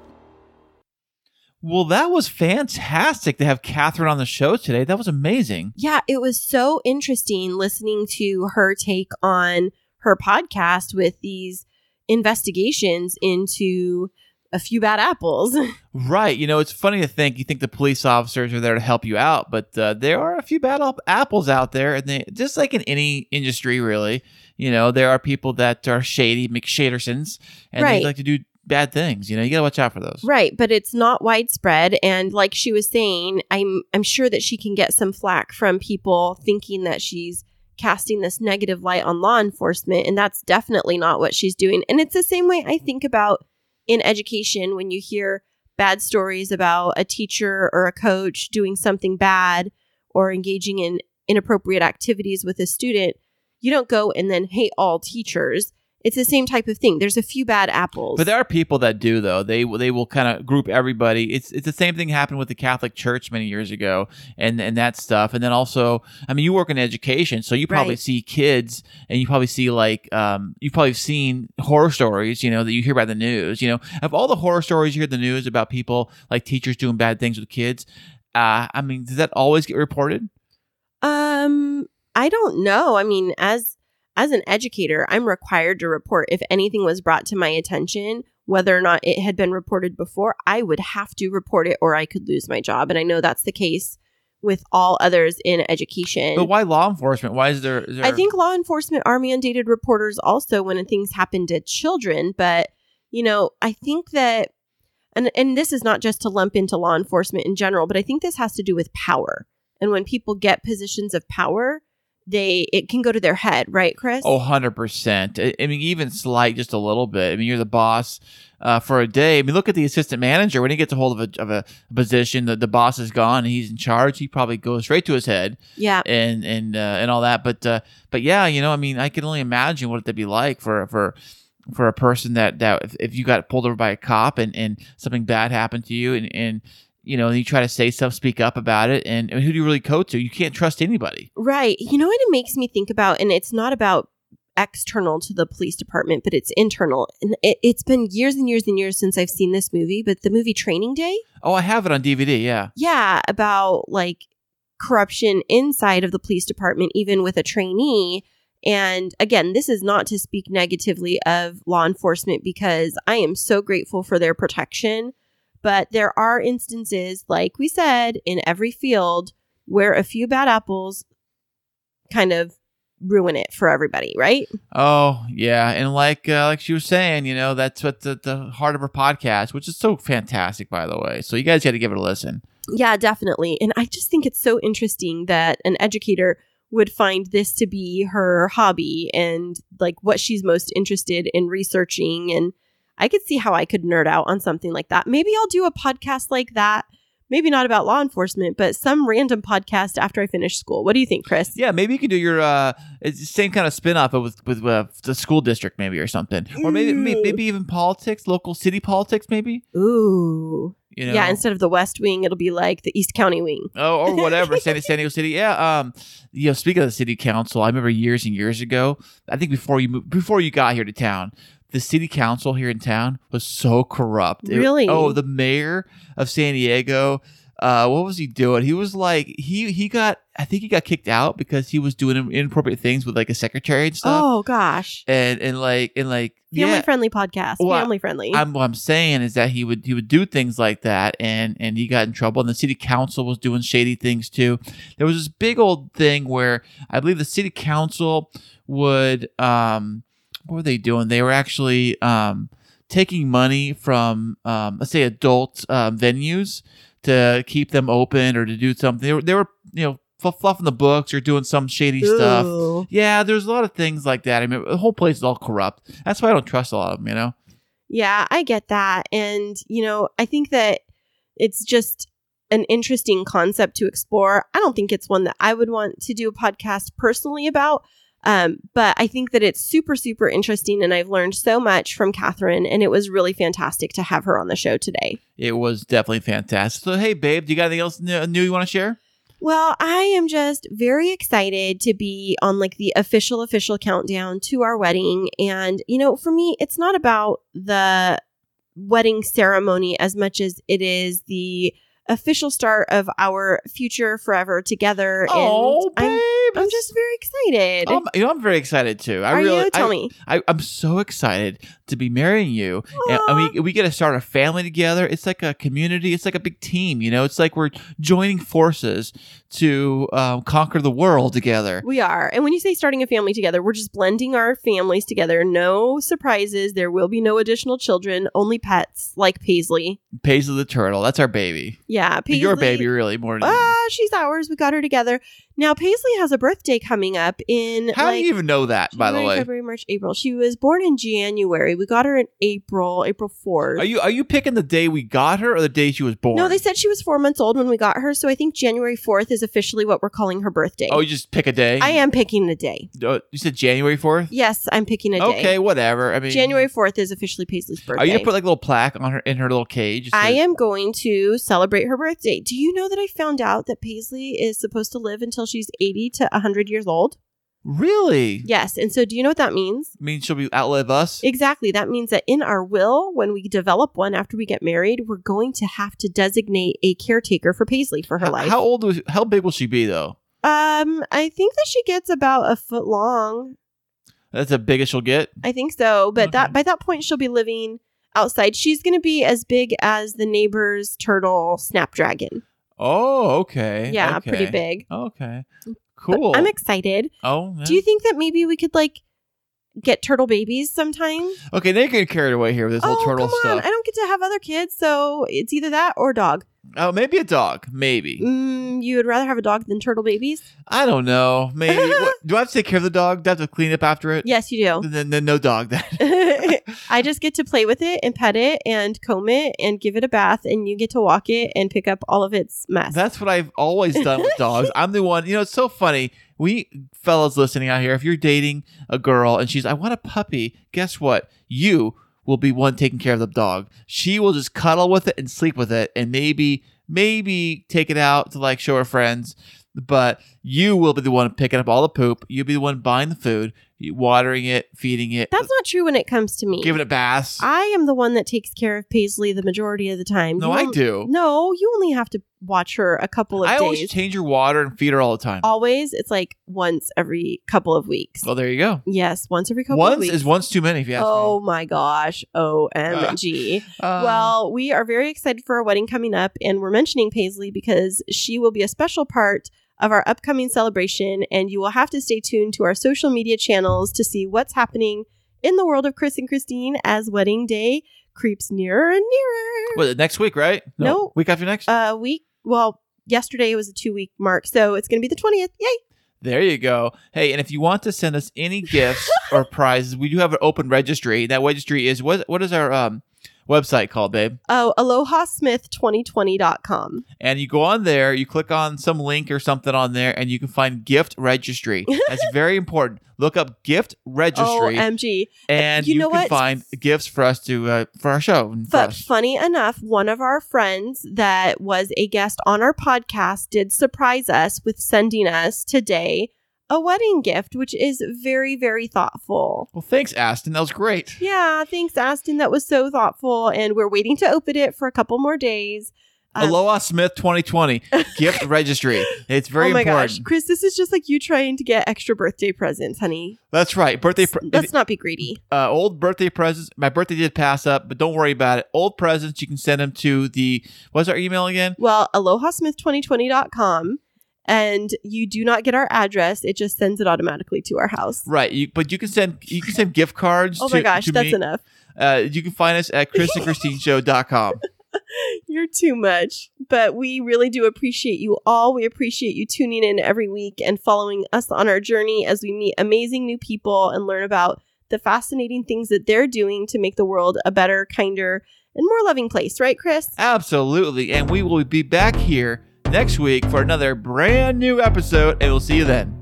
[1.60, 4.84] Well, that was fantastic to have Catherine on the show today.
[4.84, 5.72] That was amazing.
[5.74, 11.66] Yeah, it was so interesting listening to her take on her podcast with these
[12.06, 14.10] investigations into
[14.52, 15.56] a few bad apples.
[15.92, 16.36] right.
[16.36, 19.04] You know, it's funny to think you think the police officers are there to help
[19.04, 22.56] you out, but uh, there are a few bad apples out there, and they just
[22.56, 24.22] like in any industry, really.
[24.56, 27.38] You know, there are people that are shady, McShadersons,
[27.72, 28.00] and right.
[28.00, 29.30] they like to do bad things.
[29.30, 30.20] You know, you gotta watch out for those.
[30.24, 31.96] Right, but it's not widespread.
[32.02, 35.78] And like she was saying, I'm I'm sure that she can get some flack from
[35.78, 37.44] people thinking that she's
[37.78, 41.84] casting this negative light on law enforcement, and that's definitely not what she's doing.
[41.88, 43.44] And it's the same way I think about
[43.88, 45.42] in education when you hear
[45.76, 49.72] bad stories about a teacher or a coach doing something bad
[50.10, 53.16] or engaging in inappropriate activities with a student,
[53.60, 55.72] you don't go and then hate all teachers.
[56.04, 57.00] It's the same type of thing.
[57.00, 58.18] There's a few bad apples.
[58.18, 59.42] But there are people that do though.
[59.42, 61.34] They they will kind of group everybody.
[61.34, 64.76] It's it's the same thing happened with the Catholic Church many years ago and and
[64.76, 65.34] that stuff.
[65.34, 67.98] And then also, I mean, you work in education, so you probably right.
[67.98, 72.62] see kids and you probably see like um you've probably seen horror stories, you know,
[72.62, 73.80] that you hear about the news, you know.
[74.00, 77.18] Of all the horror stories you hear the news about people like teachers doing bad
[77.18, 77.86] things with kids,
[78.36, 80.28] uh I mean, does that always get reported?
[81.02, 82.96] Um I don't know.
[82.96, 83.77] I mean, as
[84.18, 88.76] as an educator, I'm required to report if anything was brought to my attention, whether
[88.76, 92.04] or not it had been reported before, I would have to report it or I
[92.04, 92.90] could lose my job.
[92.90, 93.96] And I know that's the case
[94.42, 96.34] with all others in education.
[96.34, 97.36] But why law enforcement?
[97.36, 98.04] Why is there, is there...
[98.04, 102.70] I think law enforcement are mandated reporters also when things happen to children, but
[103.10, 104.50] you know, I think that
[105.14, 108.02] and and this is not just to lump into law enforcement in general, but I
[108.02, 109.46] think this has to do with power.
[109.80, 111.82] And when people get positions of power,
[112.28, 114.22] they it can go to their head, right, Kris?
[114.24, 115.38] Oh, 100%.
[115.38, 117.32] I, I mean, even slight just a little bit.
[117.32, 118.20] I mean, you're the boss
[118.60, 119.38] uh, for a day.
[119.38, 120.60] I mean, look at the assistant manager.
[120.60, 121.64] When he gets a hold of a, of a
[121.94, 125.14] position, the, the boss is gone and he's in charge, he probably goes straight to
[125.14, 126.02] his head yeah.
[126.04, 127.44] and and uh, and all that.
[127.44, 130.26] But uh, but yeah, you know, I mean, I can only imagine what it'd be
[130.26, 131.14] like for for
[131.72, 134.54] for a person that that if, if you got pulled over by a cop and
[134.56, 136.60] and something bad happened to you and and
[137.08, 139.50] you know and you try to say stuff, speak up about it, and, and who
[139.52, 140.18] do you really go to?
[140.18, 141.32] You can't trust anybody.
[141.36, 141.76] Right.
[141.78, 144.08] You know what it makes me think about, and it's not about
[144.56, 147.08] external to the police department, but it's internal.
[147.22, 150.22] And it, it's been years and years and years since I've seen this movie, but
[150.22, 152.42] the movie Training Day, Oh, I have it on DVD.
[152.42, 152.70] Yeah.
[152.76, 154.18] yeah, about like
[154.80, 158.24] corruption inside of the police department, even with a trainee.
[158.64, 163.62] And again, this is not to speak negatively of law enforcement because I am so
[163.62, 165.12] grateful for their protection.
[165.62, 169.32] But there are instances, like we said, in every field
[169.66, 171.04] where a few bad apples
[172.12, 172.56] kind of
[173.00, 174.48] ruin it for everybody, right?
[174.74, 178.36] Oh yeah, and like uh, like she was saying, you know, that's what the, the
[178.50, 181.20] heart of her podcast, which is so fantastic, by the way.
[181.22, 182.42] So you guys got to give it a listen.
[182.70, 183.58] Yeah, definitely.
[183.60, 186.38] And I just think it's so interesting that an educator
[186.70, 192.30] would find this to be her hobby and like what she's most interested in researching.
[192.30, 192.52] And
[192.98, 195.06] I could see how I could nerd out on something like that.
[195.06, 196.84] Maybe I'll do a podcast like that.
[197.30, 200.82] Maybe not about law enforcement, but some random podcast after I finish school.
[200.82, 201.52] What do you think, Kris?
[201.54, 202.72] Yeah, maybe you could do your uh,
[203.12, 206.46] same kind of spin off, but with with uh, the school district, maybe or something,
[206.64, 207.22] or maybe maybe, Ooh.
[207.22, 209.62] maybe even politics, local city politics, maybe.
[209.76, 210.74] Ooh.
[210.96, 213.68] You know, Yeah, instead of the West Wing, it'll be like the East County Wing.
[213.76, 215.28] Oh, or whatever, San, San Diego City.
[215.28, 215.80] Yeah.
[215.80, 215.92] Um.
[216.32, 218.98] You know, speaking of the city council, I remember years and years ago.
[219.28, 221.32] I think before you moved, before you got here to town,
[221.70, 224.48] the city council here in town was so corrupt.
[224.48, 224.88] It- Really?
[224.88, 227.20] oh, the mayor of San Diego.
[227.60, 228.62] Uh, what was he doing?
[228.62, 231.96] He was like he he got I think he got kicked out because he was
[231.96, 234.22] doing inappropriate things with like a secretary and stuff.
[234.24, 235.02] Oh gosh.
[235.08, 236.82] And and like and like Family yeah.
[236.82, 237.56] friendly podcast.
[237.58, 238.32] Well, Family friendly.
[238.32, 241.56] I'm what I'm saying is that he would he would do things like that and
[241.58, 244.60] and he got in trouble and the city council was doing shady things too.
[244.96, 248.30] There was this big old thing where I believe the city council
[248.68, 250.04] would um
[250.48, 251.08] what were they doing?
[251.08, 252.50] They were actually um
[252.88, 256.62] taking money from um let's say adult um, venues
[257.02, 259.06] to keep them open or to do something.
[259.06, 262.86] They were, they were you know fluff- fluffing the books or doing some shady stuff.
[262.90, 264.42] Yeah, there's a lot of things like that.
[264.42, 265.90] I mean, the whole place is all corrupt.
[266.04, 267.08] That's why I don't trust a lot of them.
[267.08, 267.34] You know.
[267.88, 269.08] Yeah, I get that.
[269.12, 270.80] And, you know, I think that
[271.36, 272.10] it's just
[272.50, 274.44] an interesting concept to explore.
[274.54, 277.82] I don't think it's one that I would want to do a podcast personally about.
[278.28, 280.84] Um, but I think that it's super, super interesting.
[280.84, 282.66] And I've learned so much from Catherine.
[282.66, 285.18] And it was really fantastic to have her on the show today.
[285.38, 286.84] It was definitely fantastic.
[286.84, 288.98] So, hey, babe, do you got anything else new, you want to share?
[289.40, 294.60] Well, I am just very excited to be on like the official, official countdown to
[294.60, 295.30] our wedding.
[295.38, 298.18] And, you know, for me, it's not about the
[298.76, 301.72] wedding ceremony as much as it is the
[302.10, 305.26] official start of our future forever together.
[305.30, 306.20] oh, and I'm,
[306.56, 307.88] I'm just very excited.
[307.88, 309.22] Um, you know, I'm very excited too.
[309.24, 309.70] I Are really, you?
[309.70, 310.10] Tell I, me.
[310.26, 314.14] I, I'm so excited to be marrying you, and, and we we get to start
[314.14, 315.06] a family together.
[315.06, 316.12] It's like a community.
[316.12, 317.00] It's like a big team.
[317.02, 317.70] You know, it's like we're
[318.00, 319.12] joining forces
[319.50, 321.82] to um, conquer the world together.
[321.84, 322.30] We are.
[322.32, 325.44] And when you say starting a family together, we're just blending our families together.
[325.44, 326.74] No surprises.
[326.74, 330.00] There will be no additional children, only pets like Paisley.
[330.22, 331.02] Paisley the turtle.
[331.02, 331.78] That's our baby.
[331.86, 332.40] Yeah, Paisley.
[332.40, 333.48] Your baby, really more than.
[333.48, 334.48] Ah, she's ours.
[334.50, 335.20] We got her together.
[335.56, 338.96] Now Paisley has a birthday coming up in How like do you even know that?
[338.96, 340.14] By the way, February, March, April.
[340.14, 341.74] She was born in January.
[341.74, 343.80] We got her in April, April fourth.
[343.80, 346.14] are you are you picking the day we got her or the day she was
[346.14, 346.36] born?
[346.36, 348.54] No, they said she was four months old when we got her, so I think
[348.54, 350.88] January fourth is officially what we're calling her birthday.
[350.90, 351.78] Oh, you just pick a day.
[351.80, 352.90] I am picking a day.
[353.04, 354.28] Uh, you said January fourth.
[354.30, 355.24] Yes, I'm picking a day.
[355.24, 356.14] Okay, whatever.
[356.14, 358.02] I mean, January fourth is officially Paisley's birthday.
[358.02, 360.10] Are you gonna put like a little plaque on her in her little cage?
[360.12, 362.40] I am going to celebrate her birthday.
[362.40, 365.70] Do you know that I found out that Paisley is supposed to live until she's
[365.80, 367.16] 80 to 100 years old?
[367.64, 368.42] Really?
[368.44, 368.78] Yes.
[368.78, 369.90] And so do you know what that means?
[370.00, 371.22] I mean, she'll be outlive us.
[371.22, 371.70] Exactly.
[371.72, 375.16] That means that in our will, when we develop one after we get married, we're
[375.16, 378.48] going to have to designate a caretaker for Paisley for her How- life.
[378.48, 379.02] How old was?
[379.08, 380.16] How big will she be though?
[380.44, 383.56] Um, I think that she gets about a foot long.
[384.32, 385.30] That's the biggest she'll get.
[385.42, 386.12] I think so.
[386.12, 387.80] But that by that point, she'll be living
[388.14, 388.54] outside.
[388.54, 392.44] She's going to be as big as the neighbor's turtle snapdragon.
[392.78, 393.90] Oh, okay.
[393.92, 394.30] Yeah, okay.
[394.30, 394.86] pretty big.
[394.90, 395.44] Okay,
[396.06, 396.32] But cool.
[396.36, 397.10] I'm excited.
[397.22, 397.64] oh, yeah.
[397.64, 399.00] Do you think that maybe we could like
[399.82, 401.28] get turtle babies sometime?
[401.52, 403.58] okay, you're getting carried away here with this oh, whole turtle come on.
[403.58, 403.66] stuff.
[403.66, 406.44] I don't get to have other kids, so it's either that or dog.
[406.76, 407.66] Oh, maybe a dog.
[407.72, 408.20] Maybe.
[408.20, 410.42] Mm, you would rather have a dog than turtle babies?
[410.68, 411.50] I don't know.
[411.54, 411.76] Maybe.
[411.98, 413.22] What- do I have to take care of the dog?
[413.22, 414.26] Do I have to clean up after it?
[414.26, 414.88] Yes, you do.
[414.88, 415.82] Then, then no dog then.
[416.90, 419.96] I just get to play with it and pet it and comb it and give
[419.96, 422.66] it a bath, and you get to walk it and pick up all of its
[422.68, 422.94] mess.
[422.94, 424.70] That's what I've always done with dogs.
[424.74, 426.12] I'm the one, you know, it's so funny.
[426.36, 429.96] We fellas listening out here, if you're dating a girl and she's, I want a
[429.96, 431.30] puppy, guess what?
[431.48, 431.94] You
[432.28, 433.70] will be one taking care of the dog.
[433.86, 437.96] She will just cuddle with it and sleep with it and maybe, maybe take it
[437.96, 439.34] out to like show her friends.
[439.74, 442.26] But you will be the one picking up all the poop.
[442.28, 445.94] You'll be the one buying the food, watering it, feeding it, That's not true when
[445.96, 446.62] it comes to me.
[446.62, 447.38] giving it baths.
[447.42, 450.38] I am the one that takes care of Paisley the majority of the time.
[450.38, 451.06] no, You I do.
[451.08, 453.62] No, you only have to watch her a couple of I days.
[453.62, 455.40] always change her water and feed her all the time.
[455.42, 458.24] Always, it's like once every couple of weeks.
[458.24, 458.82] Well, there you go.
[458.86, 460.14] yes, once every couple of Once weeks.
[460.14, 461.08] is once too many if you ask me.
[461.10, 461.46] Oh me.
[461.46, 462.24] my gosh.
[462.34, 463.62] OMG.
[463.80, 467.50] Uh, well, we are very excited for our wedding coming up, and we're mentioning Paisley
[467.50, 469.50] because she will be a special part
[469.80, 473.36] of our upcoming celebration, and you will have to stay tuned to our social media
[473.36, 475.04] channels to see what's happening
[475.42, 477.82] in the world of Kris and Kristine as wedding day
[478.14, 479.66] creeps nearer and nearer.
[479.74, 480.62] What, next week, right?
[480.78, 481.12] No.
[481.14, 481.68] Week after next?
[481.68, 485.20] Uh, week, well, yesterday was a two week mark, so it's going to be the
[485.20, 485.50] 20th.
[485.60, 485.68] Yay!
[486.20, 486.92] there you go.
[487.12, 490.32] Hey, and if you want to send us any gifts or prizes, we do have
[490.32, 491.26] an open registry.
[491.26, 493.02] That registry is what what is our um
[493.48, 494.38] website called, babe?
[494.48, 497.04] Oh, alohasmith2020.com.
[497.20, 500.30] And you go on there, you click on some link or something on there, and
[500.30, 501.84] you can find gift registry.
[502.08, 503.02] That's very important.
[503.20, 505.24] Look up gift registry, OMG.
[505.48, 506.28] and you you, know can what?
[506.28, 508.52] find gifts for us to uh, for our show.
[508.52, 509.02] for But us.
[509.02, 514.28] funny enough, one of our friends that was a guest on our podcast did surprise
[514.28, 516.30] us with sending us today
[516.70, 519.70] a wedding gift, which is very, very thoughtful.
[519.72, 520.52] well, thanks, Aston.
[520.52, 521.20] That was great.
[521.20, 522.36] Yeah, thanks, Aston.
[522.38, 523.48] That was so thoughtful.
[523.48, 525.92] And we're waiting to open it for a couple more days.
[526.34, 527.82] Um, Aloha Smith 2020
[528.18, 529.02] gift registry.
[529.30, 530.10] It's very oh my important.
[530.10, 533.38] gosh, Kris, this is just like you trying to get extra birthday presents, honey.
[533.50, 533.98] That's right.
[533.98, 534.26] Birthday.
[534.26, 535.38] Pre- if- Let's not be greedy.
[535.50, 536.68] uh, old birthday presents.
[536.76, 538.66] My birthday did pass up, but don't worry about it.
[538.74, 540.62] Old presents, you can send them to the.
[540.92, 541.74] What's our email again?
[541.78, 543.98] Well, alohasmith2020.com.
[544.48, 546.42] And you do not get our address.
[546.42, 548.22] It just sends it automatically to our house.
[548.26, 548.50] Right.
[548.50, 550.58] You, but you can send you can send gift cards.
[550.60, 551.34] Oh to, my gosh, to that's me.
[551.34, 551.60] enough.
[551.96, 554.54] Uh, you can find us at krisandkristineshow.com.
[555.48, 556.50] You're too much.
[556.68, 558.72] But we really do appreciate you all.
[558.72, 562.52] We appreciate you tuning in every week and following us on our journey as we
[562.52, 566.96] meet amazing new people and learn about the fascinating things that they're doing to make
[566.96, 568.42] the world a better, kinder,
[568.74, 569.60] and more loving place.
[569.60, 570.08] Right, Kris?
[570.16, 571.12] Absolutely.
[571.12, 575.60] And we will be back here next week for another brand new episode, and we'll
[575.60, 576.14] see you then.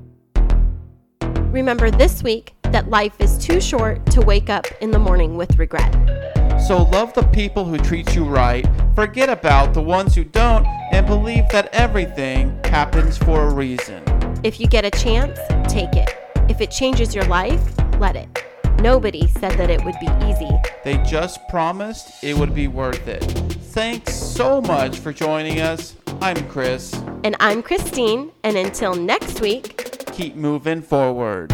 [1.51, 5.57] Remember this week that life is too short to wake up in the morning with
[5.57, 5.93] regret.
[6.67, 11.05] So love the people who treat you right, forget about the ones who don't, and
[11.05, 14.03] believe that everything happens for a reason.
[14.43, 15.39] If you get a chance,
[15.71, 16.13] take it.
[16.49, 17.61] If it changes your life,
[17.99, 18.43] let it.
[18.79, 20.49] Nobody said that it would be easy.
[20.83, 23.23] They just promised it would be worth it.
[23.73, 25.95] Thanks so much for joining us.
[26.21, 26.93] I'm Kris.
[27.23, 31.51] And I'm Kristine, and until next week, Keep moving forward.